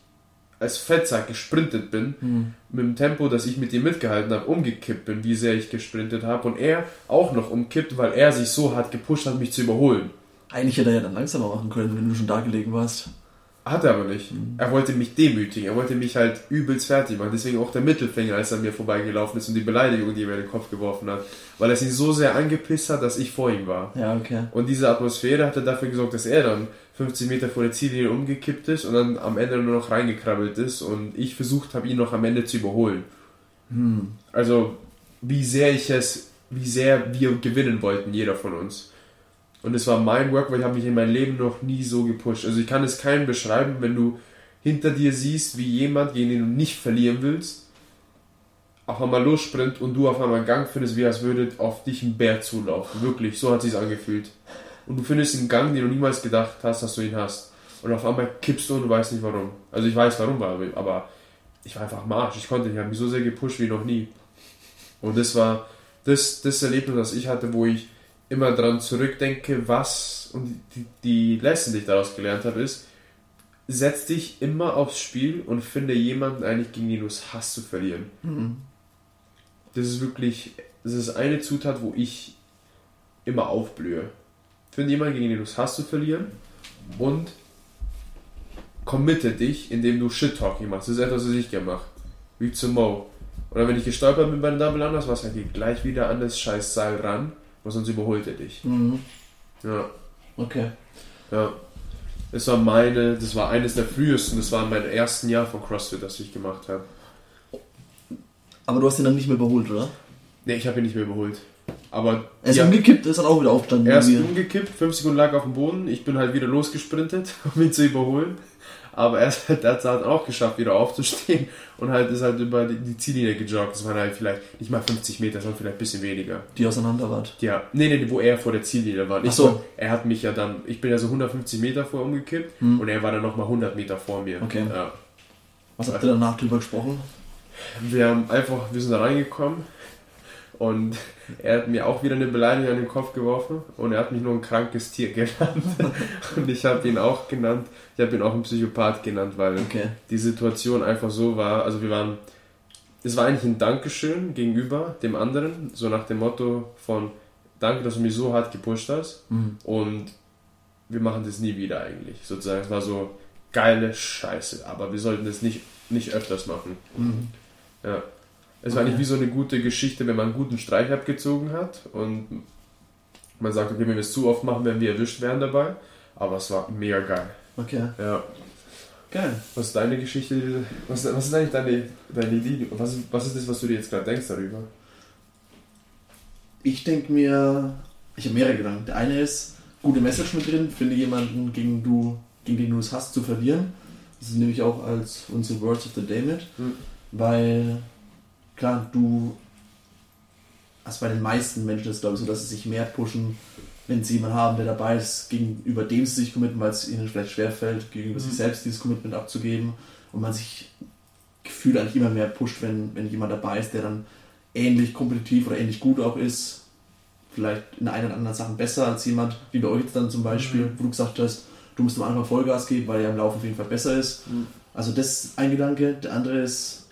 als 0.59 0.77
Fettsack 0.77 1.27
gesprintet 1.27 1.91
bin, 1.91 2.15
Mhm. 2.19 2.53
mit 2.71 2.85
dem 2.85 2.95
Tempo, 2.95 3.27
das 3.29 3.45
ich 3.45 3.57
mit 3.57 3.73
ihm 3.73 3.83
mitgehalten 3.83 4.31
habe, 4.33 4.45
umgekippt 4.45 5.05
bin, 5.05 5.23
wie 5.23 5.35
sehr 5.35 5.53
ich 5.53 5.69
gesprintet 5.69 6.23
habe 6.23 6.47
und 6.47 6.57
er 6.59 6.83
auch 7.07 7.31
noch 7.33 7.51
umkippt, 7.51 7.97
weil 7.97 8.13
er 8.13 8.31
sich 8.31 8.47
so 8.49 8.75
hart 8.75 8.91
gepusht 8.91 9.27
hat, 9.27 9.39
mich 9.39 9.51
zu 9.53 9.61
überholen. 9.61 10.09
Eigentlich 10.49 10.77
hätte 10.77 10.89
er 10.89 10.95
ja 10.97 11.01
dann 11.01 11.13
langsamer 11.13 11.47
machen 11.55 11.69
können, 11.69 11.95
wenn 11.95 12.09
du 12.09 12.15
schon 12.15 12.25
da 12.27 12.39
gelegen 12.41 12.73
warst. 12.73 13.09
Hat 13.65 13.83
er 13.83 13.95
aber 13.95 14.05
nicht. 14.05 14.31
Mhm. 14.31 14.55
Er 14.57 14.71
wollte 14.71 14.93
mich 14.93 15.13
demütigen, 15.13 15.67
er 15.67 15.75
wollte 15.75 15.93
mich 15.93 16.15
halt 16.15 16.39
übelst 16.49 16.87
fertig 16.87 17.17
machen. 17.19 17.31
Deswegen 17.33 17.57
auch 17.57 17.69
der 17.69 17.81
Mittelfinger, 17.81 18.35
als 18.35 18.53
er 18.53 18.59
mir 18.59 18.71
vorbeigelaufen 18.71 19.37
ist 19.39 19.49
und 19.49 19.55
die 19.55 19.59
Beleidigung, 19.61 20.15
die 20.15 20.21
er 20.21 20.27
mir 20.27 20.35
in 20.35 20.41
den 20.43 20.49
Kopf 20.49 20.69
geworfen 20.71 21.09
hat. 21.09 21.19
Weil 21.59 21.71
er 21.71 21.75
sich 21.75 21.93
so 21.93 22.13
sehr 22.13 22.33
angepisst 22.33 22.89
hat, 22.89 23.03
dass 23.03 23.17
ich 23.19 23.29
vor 23.31 23.51
ihm 23.51 23.67
war. 23.67 23.91
Ja, 23.95 24.15
okay. 24.15 24.43
Und 24.53 24.69
diese 24.69 24.87
Atmosphäre 24.89 25.45
hat 25.45 25.57
er 25.57 25.63
dafür 25.63 25.89
gesorgt, 25.89 26.13
dass 26.13 26.25
er 26.25 26.43
dann 26.43 26.67
50 26.97 27.29
Meter 27.29 27.47
vor 27.47 27.63
der 27.63 27.71
Ziellinie 27.71 28.09
umgekippt 28.09 28.67
ist 28.69 28.85
und 28.85 28.93
dann 28.93 29.17
am 29.17 29.37
Ende 29.37 29.57
nur 29.57 29.75
noch 29.75 29.91
reingekrabbelt 29.91 30.57
ist 30.57 30.81
und 30.81 31.17
ich 31.17 31.35
versucht 31.35 31.75
habe, 31.75 31.87
ihn 31.87 31.97
noch 31.97 32.11
am 32.11 32.25
Ende 32.25 32.43
zu 32.45 32.57
überholen. 32.57 33.03
Hm. 33.69 34.13
Also, 34.31 34.77
wie 35.21 35.43
sehr 35.43 35.71
ich 35.71 35.89
es, 35.91 36.31
wie 36.49 36.67
sehr 36.67 37.13
wir 37.13 37.35
gewinnen 37.37 37.81
wollten, 37.81 38.13
jeder 38.13 38.35
von 38.35 38.53
uns. 38.53 38.91
Und 39.61 39.75
es 39.75 39.85
war 39.85 39.99
mein 39.99 40.31
Work, 40.31 40.51
weil 40.51 40.59
ich 40.59 40.65
habe 40.65 40.75
mich 40.75 40.85
in 40.85 40.93
meinem 40.95 41.13
Leben 41.13 41.37
noch 41.37 41.61
nie 41.61 41.83
so 41.83 42.03
gepusht. 42.03 42.45
Also 42.45 42.59
ich 42.59 42.67
kann 42.67 42.83
es 42.83 42.99
keinem 42.99 43.27
beschreiben, 43.27 43.77
wenn 43.79 43.95
du 43.95 44.19
hinter 44.63 44.91
dir 44.91 45.13
siehst, 45.13 45.57
wie 45.57 45.65
jemand, 45.65 46.13
gegen 46.13 46.29
den 46.29 46.39
du 46.39 46.45
nicht 46.45 46.79
verlieren 46.79 47.17
willst, 47.21 47.69
auf 48.85 49.01
einmal 49.01 49.23
lossprint 49.23 49.81
und 49.81 49.93
du 49.93 50.07
auf 50.07 50.21
einmal 50.21 50.37
einen 50.37 50.47
Gang 50.47 50.69
findest, 50.69 50.95
wie 50.95 51.05
als 51.05 51.21
würde 51.21 51.51
auf 51.57 51.83
dich 51.83 52.01
ein 52.03 52.17
Bär 52.17 52.41
zulaufen. 52.41 53.01
Wirklich, 53.01 53.39
so 53.39 53.51
hat 53.51 53.61
sich's 53.61 53.75
angefühlt. 53.75 54.29
Und 54.87 54.97
du 54.97 55.03
findest 55.03 55.37
einen 55.37 55.49
Gang, 55.49 55.73
den 55.73 55.83
du 55.83 55.89
niemals 55.89 56.21
gedacht 56.21 56.57
hast, 56.63 56.83
dass 56.83 56.95
du 56.95 57.01
ihn 57.01 57.15
hast. 57.15 57.51
Und 57.81 57.93
auf 57.93 58.05
einmal 58.05 58.31
kippst 58.41 58.69
du 58.69 58.75
und 58.75 58.83
du 58.83 58.89
weißt 58.89 59.11
nicht 59.13 59.21
warum. 59.21 59.51
Also 59.71 59.87
ich 59.87 59.95
weiß 59.95 60.19
warum, 60.19 60.41
aber 60.41 61.09
ich 61.63 61.75
war 61.75 61.83
einfach 61.83 62.03
am 62.03 62.11
Arsch. 62.11 62.37
Ich 62.37 62.47
konnte 62.47 62.67
nicht. 62.67 62.73
Ich 62.73 62.79
habe 62.79 62.89
mich 62.89 62.97
so 62.97 63.07
sehr 63.07 63.21
gepusht 63.21 63.59
wie 63.59 63.67
noch 63.67 63.83
nie. 63.83 64.07
Und 65.01 65.17
das 65.17 65.35
war 65.35 65.67
das, 66.05 66.41
das 66.41 66.63
Erlebnis, 66.63 66.95
das 66.95 67.13
ich 67.13 67.27
hatte, 67.27 67.53
wo 67.53 67.65
ich 67.65 67.89
immer 68.29 68.53
dran 68.53 68.79
zurückdenke, 68.79 69.67
was 69.67 70.29
und 70.33 70.61
die, 70.75 70.85
die 71.03 71.39
Lesson, 71.39 71.73
die 71.73 71.79
ich 71.79 71.85
daraus 71.85 72.15
gelernt 72.15 72.45
habe, 72.45 72.61
ist, 72.61 72.87
setz 73.67 74.05
dich 74.05 74.41
immer 74.41 74.75
aufs 74.75 74.99
Spiel 74.99 75.43
und 75.45 75.61
finde 75.61 75.93
jemanden 75.93 76.43
eigentlich, 76.43 76.71
gegen 76.71 76.89
den 76.89 77.01
du 77.01 77.05
es 77.05 77.33
hast 77.33 77.53
zu 77.53 77.61
verlieren. 77.61 78.09
Mhm. 78.23 78.57
Das 79.75 79.85
ist 79.85 80.01
wirklich, 80.01 80.53
das 80.83 80.93
ist 80.93 81.09
eine 81.15 81.39
Zutat, 81.39 81.81
wo 81.81 81.93
ich 81.95 82.35
immer 83.25 83.49
aufblühe. 83.49 84.09
Finde 84.77 84.91
jemanden, 84.91 85.15
gegen 85.15 85.29
den 85.29 85.37
du 85.39 85.43
es 85.43 85.57
hast 85.57 85.77
zu 85.77 85.81
verlieren 85.81 86.27
und 86.99 87.29
committe 88.85 89.31
dich, 89.31 89.71
indem 89.71 89.99
du 89.99 90.07
Shit-Talking 90.07 90.69
machst. 90.69 90.87
Das 90.87 90.97
ist 90.97 91.01
etwas, 91.03 91.25
was 91.25 91.31
ich 91.33 91.49
gemacht 91.49 91.87
Wie 92.37 92.51
zu 92.51 92.67
Mo. 92.69 93.09
Oder 93.49 93.67
wenn 93.67 93.75
ich 93.75 93.85
gestolpert 93.85 94.29
bin 94.29 94.39
bei 94.39 94.51
den 94.51 94.59
Double 94.59 94.83
Unders, 94.83 95.07
was 95.07 95.23
halt 95.23 95.33
geht 95.33 95.51
gleich 95.51 95.83
wieder 95.83 96.09
an 96.09 96.19
das 96.19 96.39
scheiß 96.39 96.75
Seil 96.75 96.97
ran, 96.97 97.31
weil 97.63 97.71
sonst 97.71 97.89
überholt 97.89 98.27
er 98.27 98.33
dich. 98.33 98.63
Mhm. 98.65 98.99
Ja, 99.63 99.89
Okay. 100.37 100.69
ja. 101.31 101.53
Das 102.31 102.45
war 102.45 102.57
meine, 102.57 103.15
das 103.15 103.33
war 103.33 103.49
eines 103.49 103.73
der 103.73 103.85
frühesten, 103.85 104.37
das 104.37 104.51
war 104.51 104.65
in 104.65 104.69
meinem 104.69 104.91
ersten 104.91 105.27
Jahr 105.27 105.47
von 105.47 105.63
CrossFit, 105.63 106.03
das 106.03 106.19
ich 106.19 106.31
gemacht 106.31 106.69
habe. 106.69 106.83
Aber 108.67 108.79
du 108.79 108.85
hast 108.85 108.99
ihn 108.99 109.05
dann 109.05 109.15
nicht 109.15 109.25
mehr 109.27 109.37
überholt, 109.37 109.71
oder? 109.71 109.89
Ne, 110.45 110.53
ich 110.55 110.67
habe 110.67 110.79
ihn 110.79 110.83
nicht 110.83 110.93
mehr 110.93 111.05
überholt. 111.05 111.39
Aber 111.91 112.25
Er 112.43 112.51
ist 112.51 112.57
ja, 112.57 112.65
umgekippt, 112.65 113.05
ist 113.05 113.17
dann 113.17 113.25
auch 113.25 113.39
wieder 113.39 113.51
aufgestanden. 113.51 113.87
er 113.87 113.99
ist 113.99 114.09
irgendwie. 114.09 114.29
umgekippt, 114.29 114.69
5 114.69 114.93
Sekunden 114.93 115.17
lag 115.17 115.33
auf 115.33 115.43
dem 115.43 115.53
Boden, 115.53 115.87
ich 115.87 116.03
bin 116.03 116.17
halt 116.17 116.33
wieder 116.33 116.47
losgesprintet, 116.47 117.33
um 117.55 117.61
ihn 117.61 117.73
zu 117.73 117.85
überholen. 117.85 118.37
Aber 118.93 119.19
er, 119.19 119.29
halt, 119.29 119.63
hat 119.63 119.79
es 119.79 119.85
halt 119.85 120.03
auch 120.03 120.25
geschafft, 120.25 120.57
wieder 120.57 120.73
aufzustehen 120.73 121.47
und 121.77 121.91
halt 121.91 122.09
ist 122.09 122.23
halt 122.23 122.39
über 122.39 122.65
die, 122.65 122.77
die 122.77 122.97
Ziellinie 122.97 123.35
gejoggt. 123.35 123.75
Das 123.75 123.85
waren 123.85 123.95
halt 123.95 124.15
vielleicht 124.15 124.59
nicht 124.59 124.71
mal 124.71 124.81
50 124.81 125.19
Meter, 125.19 125.39
sondern 125.39 125.59
vielleicht 125.59 125.75
ein 125.75 125.79
bisschen 125.79 126.01
weniger. 126.01 126.41
Die 126.57 126.65
auseinander 126.65 127.07
wart. 127.09 127.35
Ja, 127.39 127.61
nee, 127.73 127.89
nee, 127.89 128.09
wo 128.09 128.19
er 128.19 128.39
vor 128.39 128.53
der 128.53 128.63
Ziellinie 128.63 129.07
war. 129.07 129.21
Ach 129.23 129.31
so. 129.31 129.43
so. 129.43 129.63
Er 129.77 129.91
hat 129.91 130.07
mich 130.07 130.23
ja 130.23 130.31
dann, 130.31 130.57
ich 130.65 130.81
bin 130.81 130.89
ja 130.89 130.97
so 130.97 131.05
150 131.05 131.59
Meter 131.59 131.85
vor 131.85 132.01
umgekippt 132.01 132.59
und 132.59 132.87
er 132.87 133.03
war 133.03 133.11
dann 133.11 133.21
nochmal 133.21 133.45
100 133.45 133.75
Meter 133.75 133.97
vor 133.97 134.23
mir. 134.23 134.39
Hm. 134.39 134.47
Okay. 134.47 134.63
Ja. 134.67 134.91
Was 135.77 135.93
habt 135.93 136.03
ihr 136.03 136.09
danach 136.13 136.35
drüber 136.35 136.57
gesprochen? 136.57 136.99
Wir 137.81 138.07
haben 138.07 138.29
einfach, 138.31 138.71
wir 138.71 138.81
sind 138.81 138.91
da 138.91 138.99
reingekommen 138.99 139.63
und 140.59 140.97
er 141.43 141.59
hat 141.59 141.67
mir 141.67 141.85
auch 141.85 142.03
wieder 142.03 142.15
eine 142.15 142.27
Beleidigung 142.27 142.71
an 142.71 142.77
den 142.77 142.87
Kopf 142.87 143.13
geworfen 143.13 143.61
und 143.77 143.91
er 143.93 143.99
hat 143.99 144.11
mich 144.11 144.21
nur 144.21 144.33
ein 144.33 144.41
krankes 144.41 144.91
Tier 144.91 145.13
genannt. 145.13 145.63
und 146.35 146.49
ich 146.49 146.65
habe 146.65 146.87
ihn 146.87 146.97
auch 146.97 147.27
genannt, 147.27 147.67
ich 147.95 148.03
habe 148.05 148.15
ihn 148.15 148.21
auch 148.21 148.33
einen 148.33 148.43
Psychopath 148.43 149.03
genannt, 149.03 149.33
weil 149.37 149.57
Okay. 149.59 149.89
die 150.09 150.17
Situation 150.17 150.83
einfach 150.83 151.09
so 151.09 151.37
war. 151.37 151.63
Also 151.63 151.81
wir 151.81 151.89
waren, 151.89 152.17
es 153.03 153.15
war 153.15 153.25
eigentlich 153.25 153.43
ein 153.43 153.57
Dankeschön 153.57 154.33
gegenüber 154.33 154.95
dem 155.01 155.15
anderen, 155.15 155.71
so 155.73 155.89
nach 155.89 156.05
dem 156.07 156.19
Motto 156.19 156.71
von 156.85 157.11
Danke, 157.59 157.83
dass 157.83 157.95
du 157.95 158.01
mich 158.01 158.13
so 158.13 158.33
hart 158.33 158.51
gepusht 158.51 158.89
hast 158.89 159.23
Mhm. 159.29 159.57
und 159.63 160.05
wir 160.89 160.99
machen 161.01 161.23
das 161.25 161.39
nie 161.39 161.57
wieder 161.57 161.81
eigentlich. 161.81 162.17
Sozusagen, 162.23 162.61
es 162.61 162.69
war 162.69 162.81
so 162.81 163.11
geile 163.51 163.93
Scheiße, 163.93 164.65
aber 164.67 164.91
wir 164.91 164.99
sollten 164.99 165.25
das 165.25 165.41
nicht, 165.41 165.61
nicht 165.89 166.13
öfters 166.13 166.47
machen. 166.47 166.77
Mhm. 166.95 167.27
Ja. 167.83 168.03
Es 168.67 168.75
war 168.75 168.81
Okay. 168.83 168.91
eigentlich 168.91 168.99
wie 168.99 169.09
so 169.09 169.15
eine 169.15 169.27
gute 169.27 169.61
Geschichte, 169.61 170.05
wenn 170.07 170.15
man 170.15 170.27
einen 170.27 170.35
guten 170.35 170.57
Streich 170.57 170.91
abgezogen 170.91 171.51
hat 171.53 171.81
und 171.93 172.43
man 173.39 173.53
sagt, 173.53 173.71
okay, 173.71 173.81
wenn 173.81 173.89
wir 173.95 173.97
es 173.97 174.11
zu 174.13 174.27
oft 174.27 174.43
machen, 174.43 174.65
werden 174.65 174.81
wir 174.81 174.91
erwischt 174.93 175.21
werden 175.21 175.39
dabei. 175.39 175.75
Aber 176.15 176.37
es 176.37 176.49
war 176.51 176.69
mega 176.71 176.99
geil. 176.99 177.27
Okay. 177.55 177.81
Ja. 177.97 178.23
Geil. 179.11 179.33
Was 179.55 179.67
ist 179.67 179.75
deine 179.75 179.97
Geschichte? 179.97 180.65
Was, 180.87 181.05
was 181.13 181.27
ist 181.27 181.33
eigentlich 181.33 181.51
deine, 181.51 181.83
deine 182.09 182.37
Linie? 182.37 182.67
Was, 182.71 182.93
ist- 182.93 183.03
was 183.11 183.27
ist 183.27 183.35
das, 183.37 183.47
was 183.47 183.59
du 183.61 183.67
dir 183.67 183.75
jetzt 183.75 183.89
gerade 183.89 184.03
denkst 184.05 184.27
darüber? 184.27 184.59
Ich 186.63 186.83
denke 186.83 187.13
mir, 187.13 187.73
ich 188.15 188.25
habe 188.25 188.35
mehrere 188.35 188.57
Gedanken. 188.57 188.85
Der 188.85 188.95
eine 188.97 189.19
ist, 189.21 189.55
gute 189.81 190.01
Message 190.01 190.33
mit 190.33 190.47
drin, 190.51 190.69
finde 190.69 190.95
jemanden, 190.95 191.53
gegen, 191.53 191.83
du, 191.83 192.17
gegen 192.43 192.57
den 192.57 192.69
du 192.71 192.79
es 192.79 192.91
hast, 192.91 193.13
zu 193.13 193.21
verlieren. 193.21 193.71
Das 194.19 194.31
nehme 194.31 194.51
ich 194.51 194.61
auch 194.61 194.83
als 194.83 195.25
unsere 195.29 195.61
Words 195.61 195.85
of 195.85 195.91
the 195.95 196.01
Day 196.05 196.21
mit. 196.23 196.41
Hm. 196.57 196.73
Weil, 197.11 197.77
klar, 198.57 198.89
du, 198.91 199.37
also 200.83 201.05
bei 201.05 201.09
den 201.09 201.21
meisten 201.21 201.65
Menschen 201.65 201.89
ist 201.89 201.97
es 201.97 202.01
glaube 202.01 202.15
ich 202.15 202.21
so, 202.21 202.25
dass 202.25 202.41
sie 202.41 202.55
sich 202.55 202.65
mehr 202.65 202.83
pushen, 202.83 203.37
wenn 203.87 204.03
sie 204.03 204.15
jemanden 204.15 204.35
haben, 204.35 204.57
der 204.57 204.65
dabei 204.65 204.97
ist, 204.97 205.29
gegenüber 205.29 205.83
dem 205.83 206.05
sie 206.05 206.23
sich 206.23 206.33
committen, 206.33 206.59
weil 206.59 206.71
es 206.71 206.89
ihnen 206.89 207.07
vielleicht 207.07 207.31
schwerfällt, 207.31 207.91
gegenüber 207.91 208.19
sich 208.19 208.33
selbst 208.33 208.65
dieses 208.65 208.79
Commitment 208.79 209.13
abzugeben 209.13 209.73
und 210.11 210.21
man 210.21 210.33
sich 210.33 210.69
gefühlt 211.43 211.77
eigentlich 211.77 211.95
immer 211.95 212.09
mehr 212.09 212.27
pusht, 212.27 212.61
wenn, 212.61 212.93
wenn 212.95 213.09
jemand 213.09 213.31
dabei 213.31 213.59
ist, 213.59 213.73
der 213.73 213.83
dann 213.83 214.05
ähnlich 214.53 214.93
kompetitiv 214.93 215.47
oder 215.47 215.57
ähnlich 215.57 215.79
gut 215.79 215.99
auch 215.99 216.17
ist, 216.17 216.63
vielleicht 217.33 217.63
in 217.79 217.87
einen 217.87 218.07
oder 218.07 218.15
anderen 218.15 218.35
Sachen 218.35 218.57
besser 218.57 218.87
als 218.87 219.05
jemand, 219.05 219.37
wie 219.51 219.59
bei 219.59 219.67
euch 219.67 219.83
jetzt 219.83 219.95
dann 219.95 220.09
zum 220.09 220.23
Beispiel, 220.23 220.71
wo 220.77 220.83
du 220.83 220.89
gesagt 220.89 221.19
hast, 221.19 221.45
du 221.75 221.83
musst 221.83 221.97
am 221.97 222.03
Anfang 222.03 222.25
Vollgas 222.25 222.67
geben, 222.67 222.87
weil 222.87 223.01
er 223.01 223.11
im 223.11 223.17
Laufen 223.17 223.37
auf 223.37 223.43
jeden 223.43 223.55
Fall 223.55 223.65
besser 223.65 223.97
ist. 223.97 224.27
Mhm. 224.27 224.47
Also 224.73 224.91
das 224.91 225.25
ist 225.25 225.39
ein 225.39 225.51
Gedanke. 225.51 225.93
Der 225.93 226.13
andere 226.13 226.39
ist, 226.39 226.87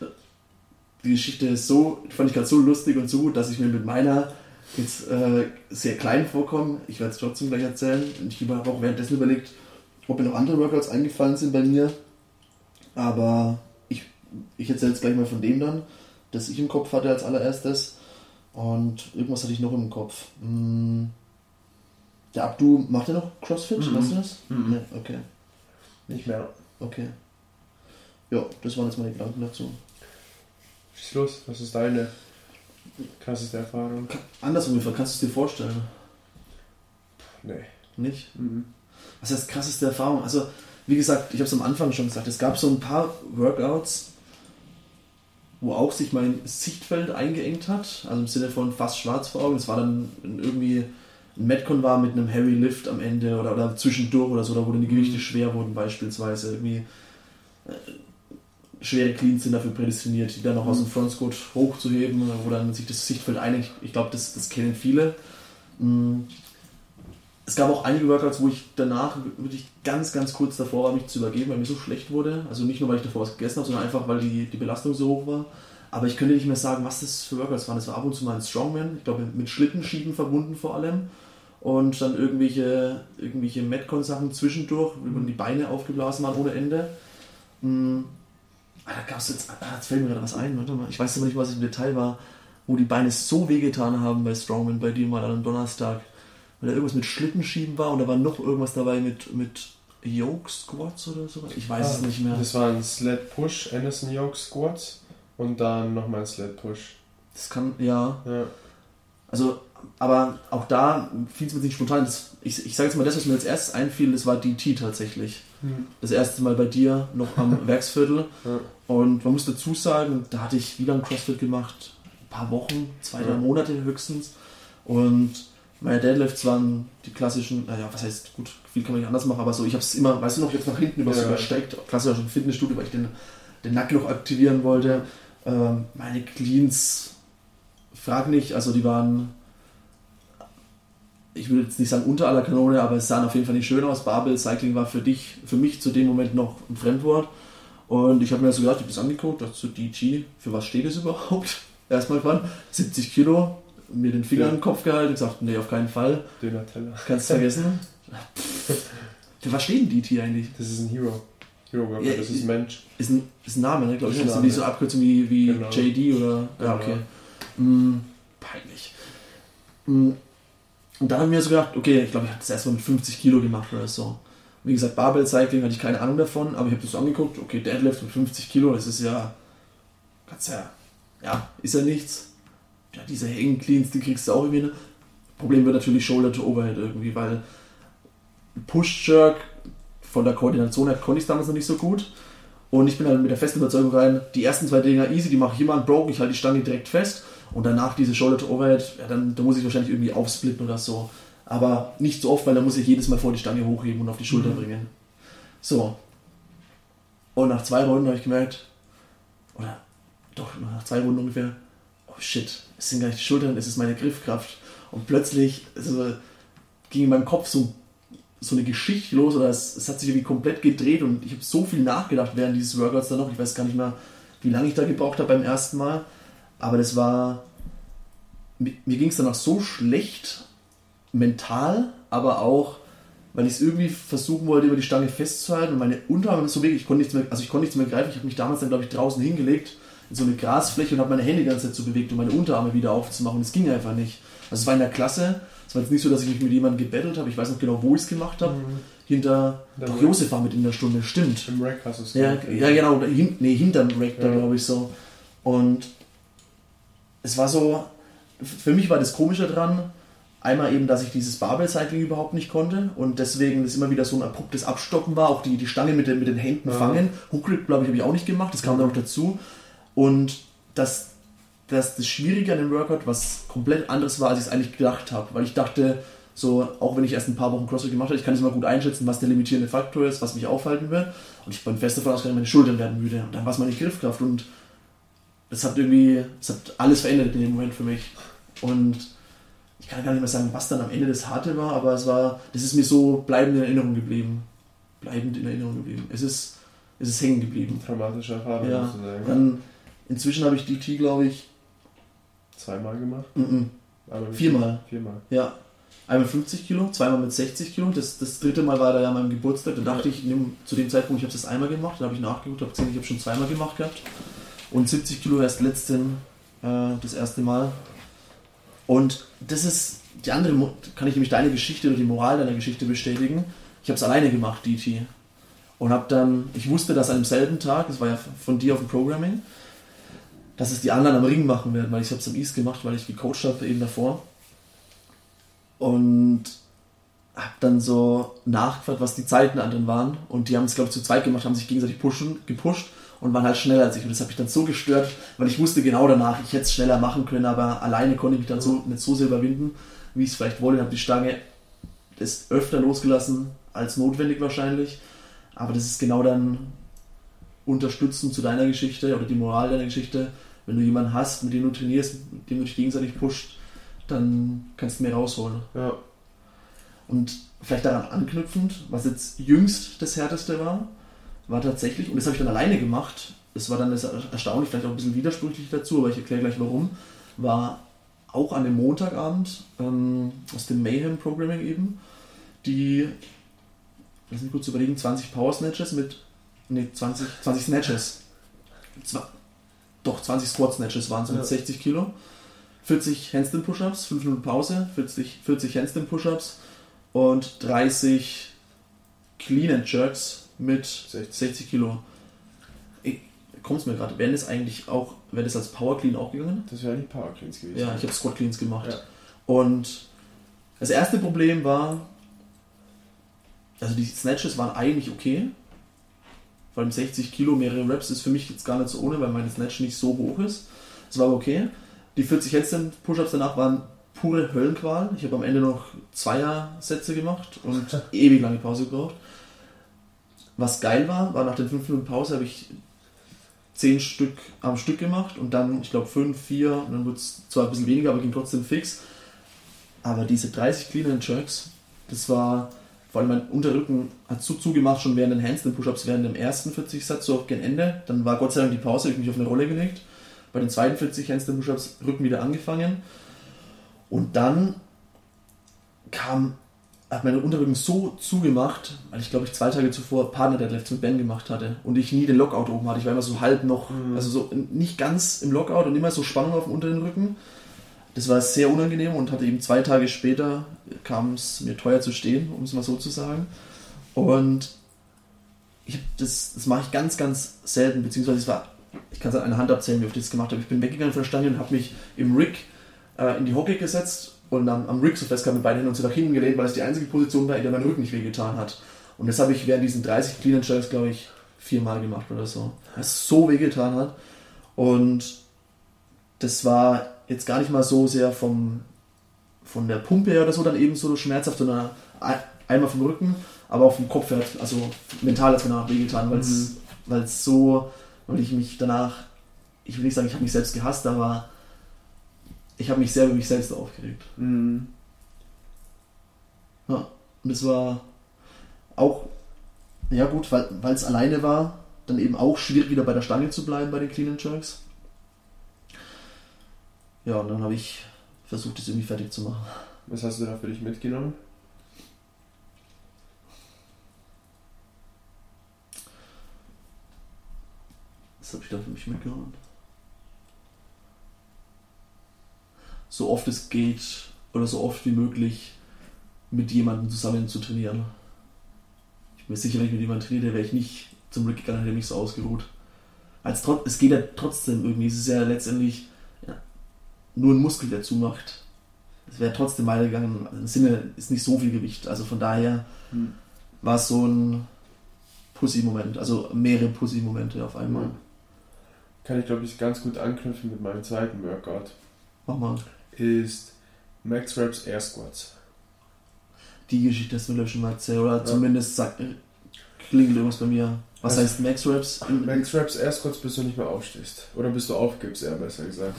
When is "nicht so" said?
164.41-164.63, 191.53-191.75, 201.99-202.31, 245.91-246.09, 348.85-349.15, 418.77-418.99, 419.79-420.17, 561.31-561.57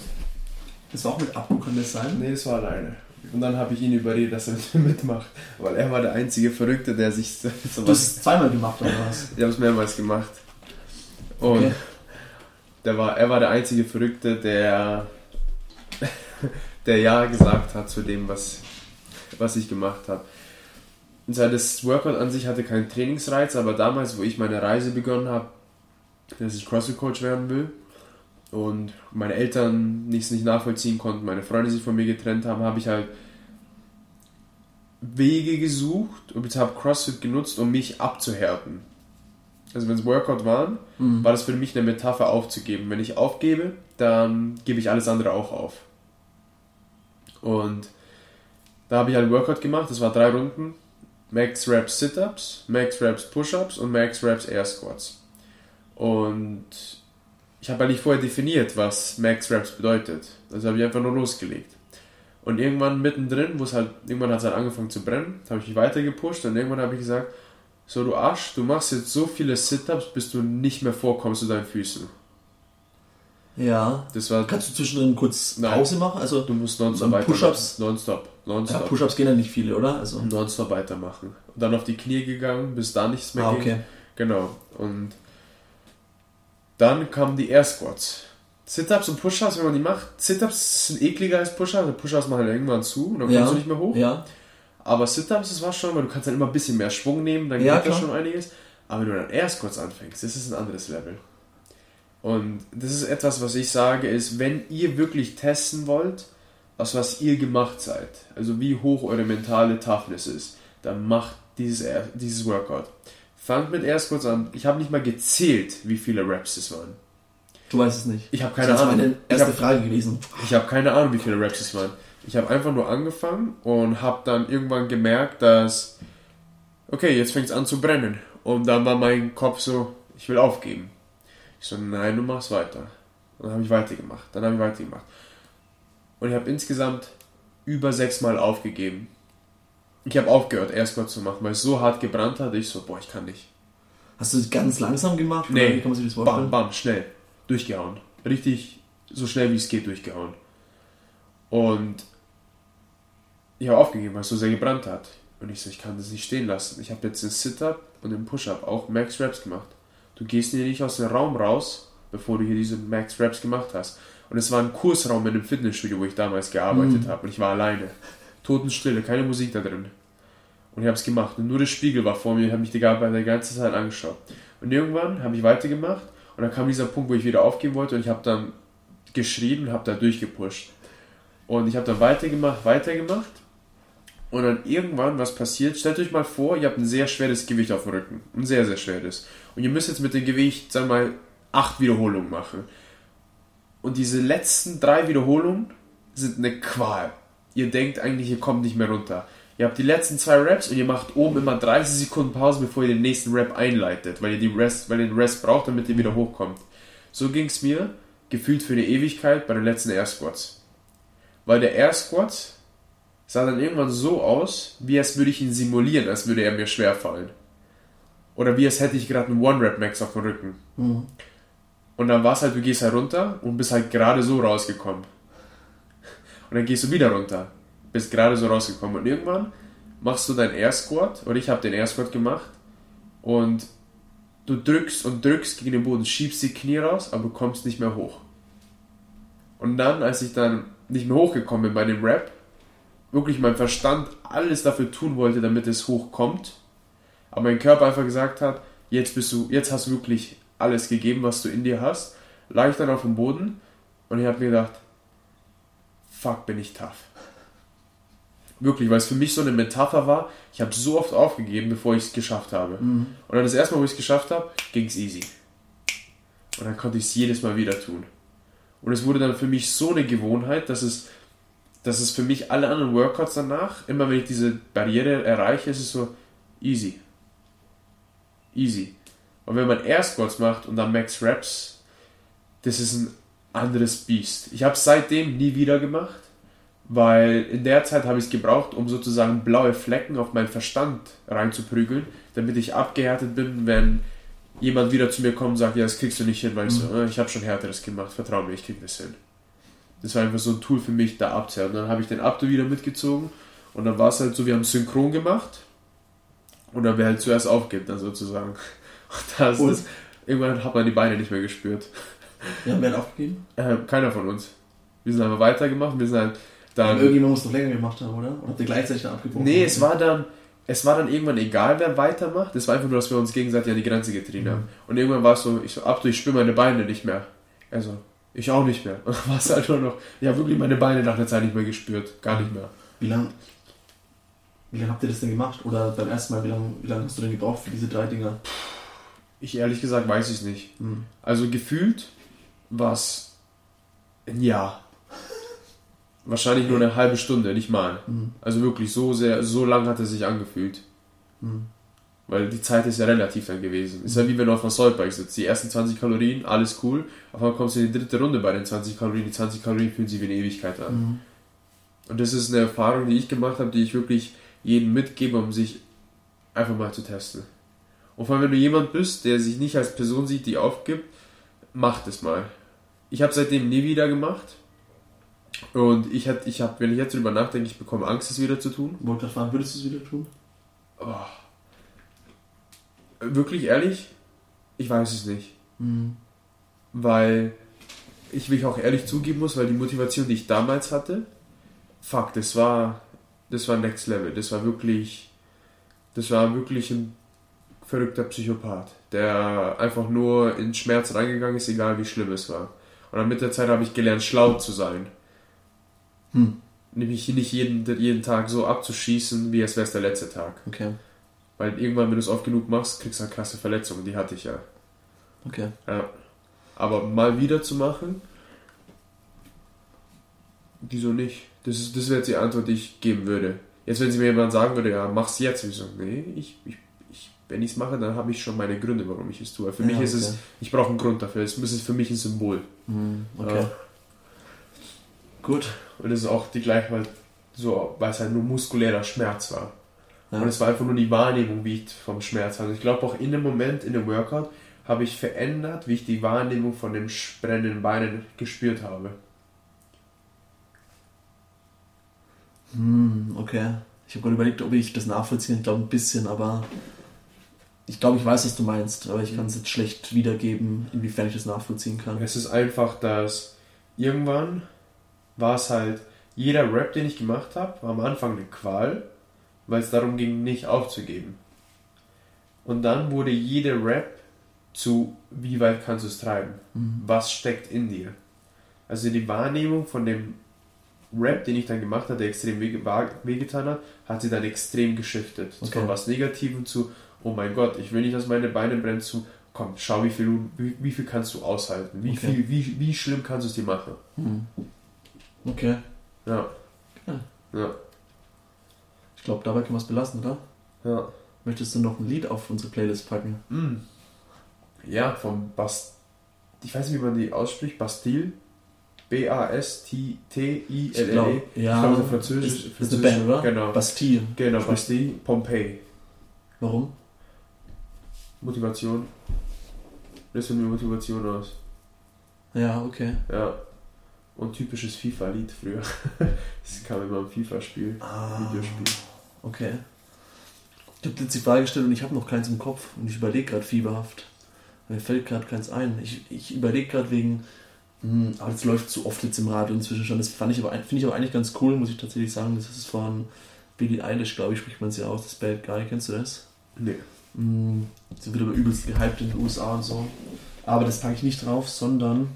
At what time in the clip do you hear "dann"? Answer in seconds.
3.40-3.56, 43.98-44.54, 81.62-81.74, 86.78-87.10, 93.20-93.28, 96.26-96.34, 97.48-97.64, 99.14-99.30, 110.82-111.06, 124.24-124.48, 128.66-128.84, 133.46-133.54, 134.30-134.44, 176.42-176.52, 178.22-178.52, 181.86-182.00, 184.42-184.64, 213.44-213.60, 222.08-222.22, 226.54-226.66, 239.78-240.02, 240.34-240.64, 252.76-252.90, 263.34-263.44, 266.64-266.76, 269.18-269.36, 280.74-280.90, 301.76-301.88, 303.84-303.98, 306.82-306.98, 307.88-307.98, 316.74-316.98, 319.04-319.14, 319.96-320.24, 320.98-321.08, 329.16-329.28, 353.46-353.62, 403.18-403.28, 427.98-428.14, 472.82-473.10, 481.66-481.80, 484.28-484.44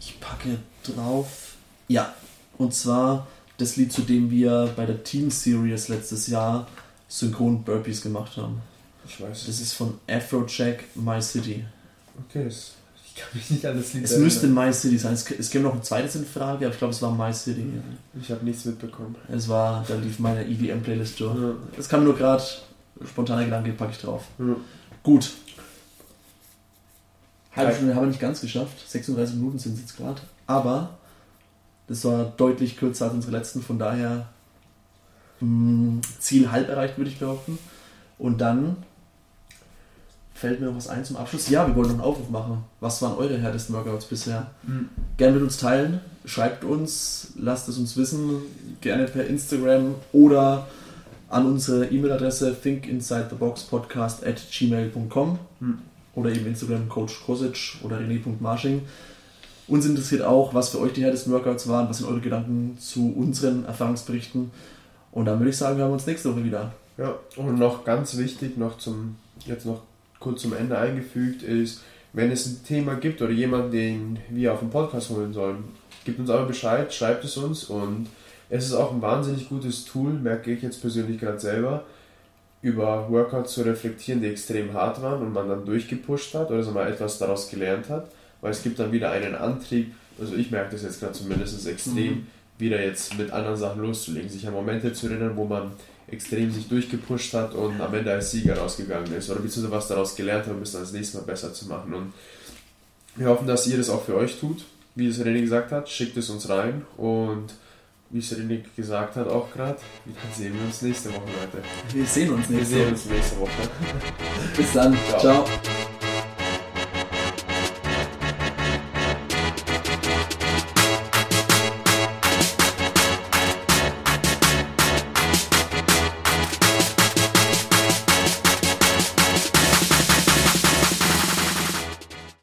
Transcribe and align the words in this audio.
ich 0.00 0.18
packe 0.20 0.58
drauf, 0.82 1.54
ja, 1.88 2.14
und 2.58 2.74
zwar 2.74 3.26
das 3.60 3.76
Lied, 3.76 3.92
zu 3.92 4.02
dem 4.02 4.30
wir 4.30 4.72
bei 4.76 4.86
der 4.86 5.02
Team 5.04 5.30
Series 5.30 5.88
letztes 5.88 6.26
Jahr 6.26 6.66
synchron 7.08 7.62
Burpees 7.62 8.00
gemacht 8.02 8.36
haben. 8.36 8.60
Ich 9.06 9.20
weiß. 9.20 9.46
Das 9.46 9.60
ist 9.60 9.72
von 9.72 9.98
Afrojack 10.08 10.84
My 10.94 11.20
City. 11.20 11.64
Okay, 12.28 12.44
das, 12.44 12.72
ich 13.04 13.14
kann 13.20 13.28
mich 13.34 13.50
nicht 13.50 13.66
an 13.66 13.76
das 13.76 13.92
Lied 13.92 14.04
Es 14.04 14.16
müsste 14.18 14.46
My 14.46 14.72
City 14.72 14.98
sein. 14.98 15.14
Es, 15.14 15.28
es 15.30 15.50
käme 15.50 15.64
noch 15.64 15.74
ein 15.74 15.82
zweites 15.82 16.14
in 16.14 16.24
Frage, 16.24 16.66
aber 16.66 16.72
ich 16.72 16.78
glaube, 16.78 16.94
es 16.94 17.02
war 17.02 17.12
My 17.12 17.32
City. 17.32 17.66
Ich 18.20 18.30
habe 18.30 18.44
nichts 18.44 18.64
mitbekommen. 18.64 19.16
Es 19.32 19.48
war, 19.48 19.84
da 19.86 19.96
lief 19.96 20.18
meine 20.18 20.44
EDM-Playlist 20.44 21.18
durch. 21.20 21.38
Ja. 21.38 21.54
Das 21.76 21.88
kam 21.88 22.04
nur 22.04 22.16
gerade, 22.16 22.42
spontaner 23.04 23.44
Gedanke, 23.44 23.72
packe 23.72 23.92
ich 23.92 23.98
drauf. 23.98 24.24
Ja. 24.38 24.56
Gut. 25.02 25.32
Halbe. 27.56 27.74
Stunde 27.74 27.94
haben 27.94 28.02
wir 28.02 28.08
nicht 28.08 28.20
ganz 28.20 28.40
geschafft. 28.40 28.88
36 28.88 29.36
Minuten 29.36 29.58
sind 29.58 29.74
es 29.74 29.80
jetzt 29.80 29.96
gerade. 29.96 30.20
Aber 30.46 30.99
das 31.90 32.04
war 32.06 32.24
deutlich 32.36 32.78
kürzer 32.78 33.06
als 33.06 33.14
unsere 33.14 33.32
letzten. 33.36 33.60
Von 33.62 33.78
daher 33.78 34.28
mh, 35.40 36.00
Ziel 36.20 36.50
halb 36.50 36.68
erreicht, 36.70 36.96
würde 36.96 37.10
ich 37.10 37.18
behaupten. 37.18 37.58
Und 38.18 38.40
dann 38.40 38.76
fällt 40.34 40.60
mir 40.60 40.66
noch 40.66 40.76
was 40.76 40.88
ein 40.88 41.04
zum 41.04 41.16
Abschluss. 41.16 41.50
Ja, 41.50 41.66
wir 41.66 41.74
wollen 41.76 41.88
noch 41.88 41.94
einen 41.94 42.00
Aufruf 42.04 42.30
machen. 42.30 42.64
Was 42.80 43.02
waren 43.02 43.18
eure 43.18 43.36
härtesten 43.38 43.74
Workouts 43.74 44.06
bisher? 44.06 44.50
Mhm. 44.62 44.88
Gerne 45.18 45.34
mit 45.34 45.42
uns 45.42 45.58
teilen. 45.58 46.00
Schreibt 46.24 46.64
uns, 46.64 47.32
lasst 47.36 47.68
es 47.68 47.76
uns 47.76 47.96
wissen. 47.96 48.40
Gerne 48.80 49.04
per 49.06 49.26
Instagram 49.26 49.96
oder 50.12 50.66
an 51.28 51.46
unsere 51.46 51.86
E-Mail-Adresse 51.86 52.56
thinkinsidetheboxpodcast 52.62 54.24
at 54.24 54.40
gmail.com 54.50 55.38
Hm. 55.60 55.78
oder 56.14 56.30
eben 56.30 56.46
Instagram 56.46 56.88
Coach 56.88 57.20
Kosic 57.24 57.76
oder 57.82 57.98
rené.marsching. 57.98 58.82
Uns 59.70 59.86
interessiert 59.86 60.22
auch, 60.22 60.52
was 60.52 60.70
für 60.70 60.80
euch 60.80 60.94
die 60.94 61.04
härtesten 61.04 61.32
Workouts 61.32 61.68
waren, 61.68 61.88
was 61.88 61.98
sind 61.98 62.08
eure 62.08 62.20
Gedanken 62.20 62.76
zu 62.80 63.14
unseren 63.16 63.64
Erfahrungsberichten. 63.64 64.50
Und 65.12 65.26
dann 65.26 65.38
würde 65.38 65.50
ich 65.50 65.56
sagen, 65.56 65.76
wir 65.76 65.84
haben 65.84 65.92
uns 65.92 66.08
nächste 66.08 66.32
Woche 66.32 66.44
wieder. 66.44 66.72
Ja, 66.98 67.14
und 67.36 67.56
noch 67.56 67.84
ganz 67.84 68.16
wichtig, 68.16 68.56
noch 68.56 68.78
zum, 68.78 69.14
jetzt 69.46 69.66
noch 69.66 69.82
kurz 70.18 70.42
zum 70.42 70.54
Ende 70.54 70.76
eingefügt, 70.76 71.44
ist, 71.44 71.82
wenn 72.12 72.32
es 72.32 72.46
ein 72.46 72.64
Thema 72.66 72.94
gibt 72.96 73.22
oder 73.22 73.30
jemand, 73.30 73.72
den 73.72 74.18
wir 74.28 74.52
auf 74.52 74.58
den 74.58 74.70
Podcast 74.70 75.08
holen 75.10 75.32
sollen, 75.32 75.62
gebt 76.04 76.18
uns 76.18 76.30
aber 76.30 76.46
Bescheid, 76.46 76.92
schreibt 76.92 77.24
es 77.24 77.36
uns 77.36 77.64
und 77.64 78.08
es 78.48 78.66
ist 78.66 78.74
auch 78.74 78.90
ein 78.92 79.00
wahnsinnig 79.00 79.48
gutes 79.48 79.84
Tool, 79.84 80.14
merke 80.14 80.52
ich 80.52 80.62
jetzt 80.62 80.80
persönlich 80.80 81.20
gerade 81.20 81.38
selber, 81.38 81.84
über 82.60 83.08
Workouts 83.08 83.54
zu 83.54 83.62
reflektieren, 83.62 84.20
die 84.20 84.26
extrem 84.26 84.72
hart 84.72 85.00
waren 85.00 85.22
und 85.22 85.32
man 85.32 85.48
dann 85.48 85.64
durchgepusht 85.64 86.34
hat 86.34 86.50
oder 86.50 86.64
so 86.64 86.72
mal 86.72 86.90
etwas 86.90 87.18
daraus 87.18 87.48
gelernt 87.48 87.88
hat, 87.88 88.10
weil 88.40 88.52
es 88.52 88.62
gibt 88.62 88.78
dann 88.78 88.92
wieder 88.92 89.10
einen 89.10 89.34
Antrieb, 89.34 89.94
also 90.20 90.34
ich 90.34 90.50
merke 90.50 90.72
das 90.72 90.82
jetzt 90.82 91.00
gerade 91.00 91.12
zumindest 91.14 91.66
extrem, 91.66 91.94
Mhm. 92.12 92.26
wieder 92.58 92.82
jetzt 92.84 93.16
mit 93.16 93.30
anderen 93.30 93.56
Sachen 93.56 93.80
loszulegen, 93.82 94.28
sich 94.28 94.46
an 94.46 94.52
Momente 94.52 94.92
zu 94.92 95.06
erinnern, 95.08 95.32
wo 95.36 95.44
man 95.44 95.72
extrem 96.08 96.50
sich 96.52 96.68
durchgepusht 96.68 97.32
hat 97.34 97.54
und 97.54 97.80
am 97.80 97.94
Ende 97.94 98.12
als 98.12 98.32
Sieger 98.32 98.58
rausgegangen 98.58 99.12
ist 99.14 99.30
oder 99.30 99.40
beziehungsweise 99.40 99.76
was 99.76 99.88
daraus 99.88 100.14
gelernt 100.16 100.46
hat, 100.46 100.54
um 100.54 100.62
es 100.62 100.72
dann 100.72 100.82
das 100.82 100.92
nächste 100.92 101.18
Mal 101.18 101.24
besser 101.24 101.52
zu 101.54 101.66
machen. 101.68 101.94
Und 101.94 102.12
wir 103.16 103.28
hoffen, 103.28 103.46
dass 103.46 103.66
ihr 103.66 103.76
das 103.76 103.88
auch 103.90 104.04
für 104.04 104.16
euch 104.16 104.38
tut. 104.38 104.64
Wie 104.96 105.06
es 105.06 105.20
René 105.20 105.40
gesagt 105.40 105.70
hat, 105.72 105.88
schickt 105.88 106.16
es 106.16 106.28
uns 106.30 106.48
rein 106.48 106.84
und 106.96 107.54
wie 108.10 108.18
es 108.18 108.32
René 108.36 108.60
gesagt 108.76 109.14
hat 109.14 109.28
auch 109.28 109.52
gerade, 109.52 109.78
dann 110.04 110.34
sehen 110.36 110.52
wir 110.58 110.66
uns 110.66 110.82
nächste 110.82 111.10
Woche, 111.10 111.20
Leute. 111.26 111.64
Wir 111.94 112.04
sehen 112.04 112.30
uns 112.32 112.48
Wir 112.50 112.56
nächste 112.56 112.74
sehen 112.74 112.82
Woche. 112.86 112.90
uns 112.92 113.06
nächste 113.06 113.38
Woche. 113.40 113.50
Bis 114.56 114.72
dann. 114.72 114.96
Ciao. 115.10 115.20
Ciao. 115.20 115.44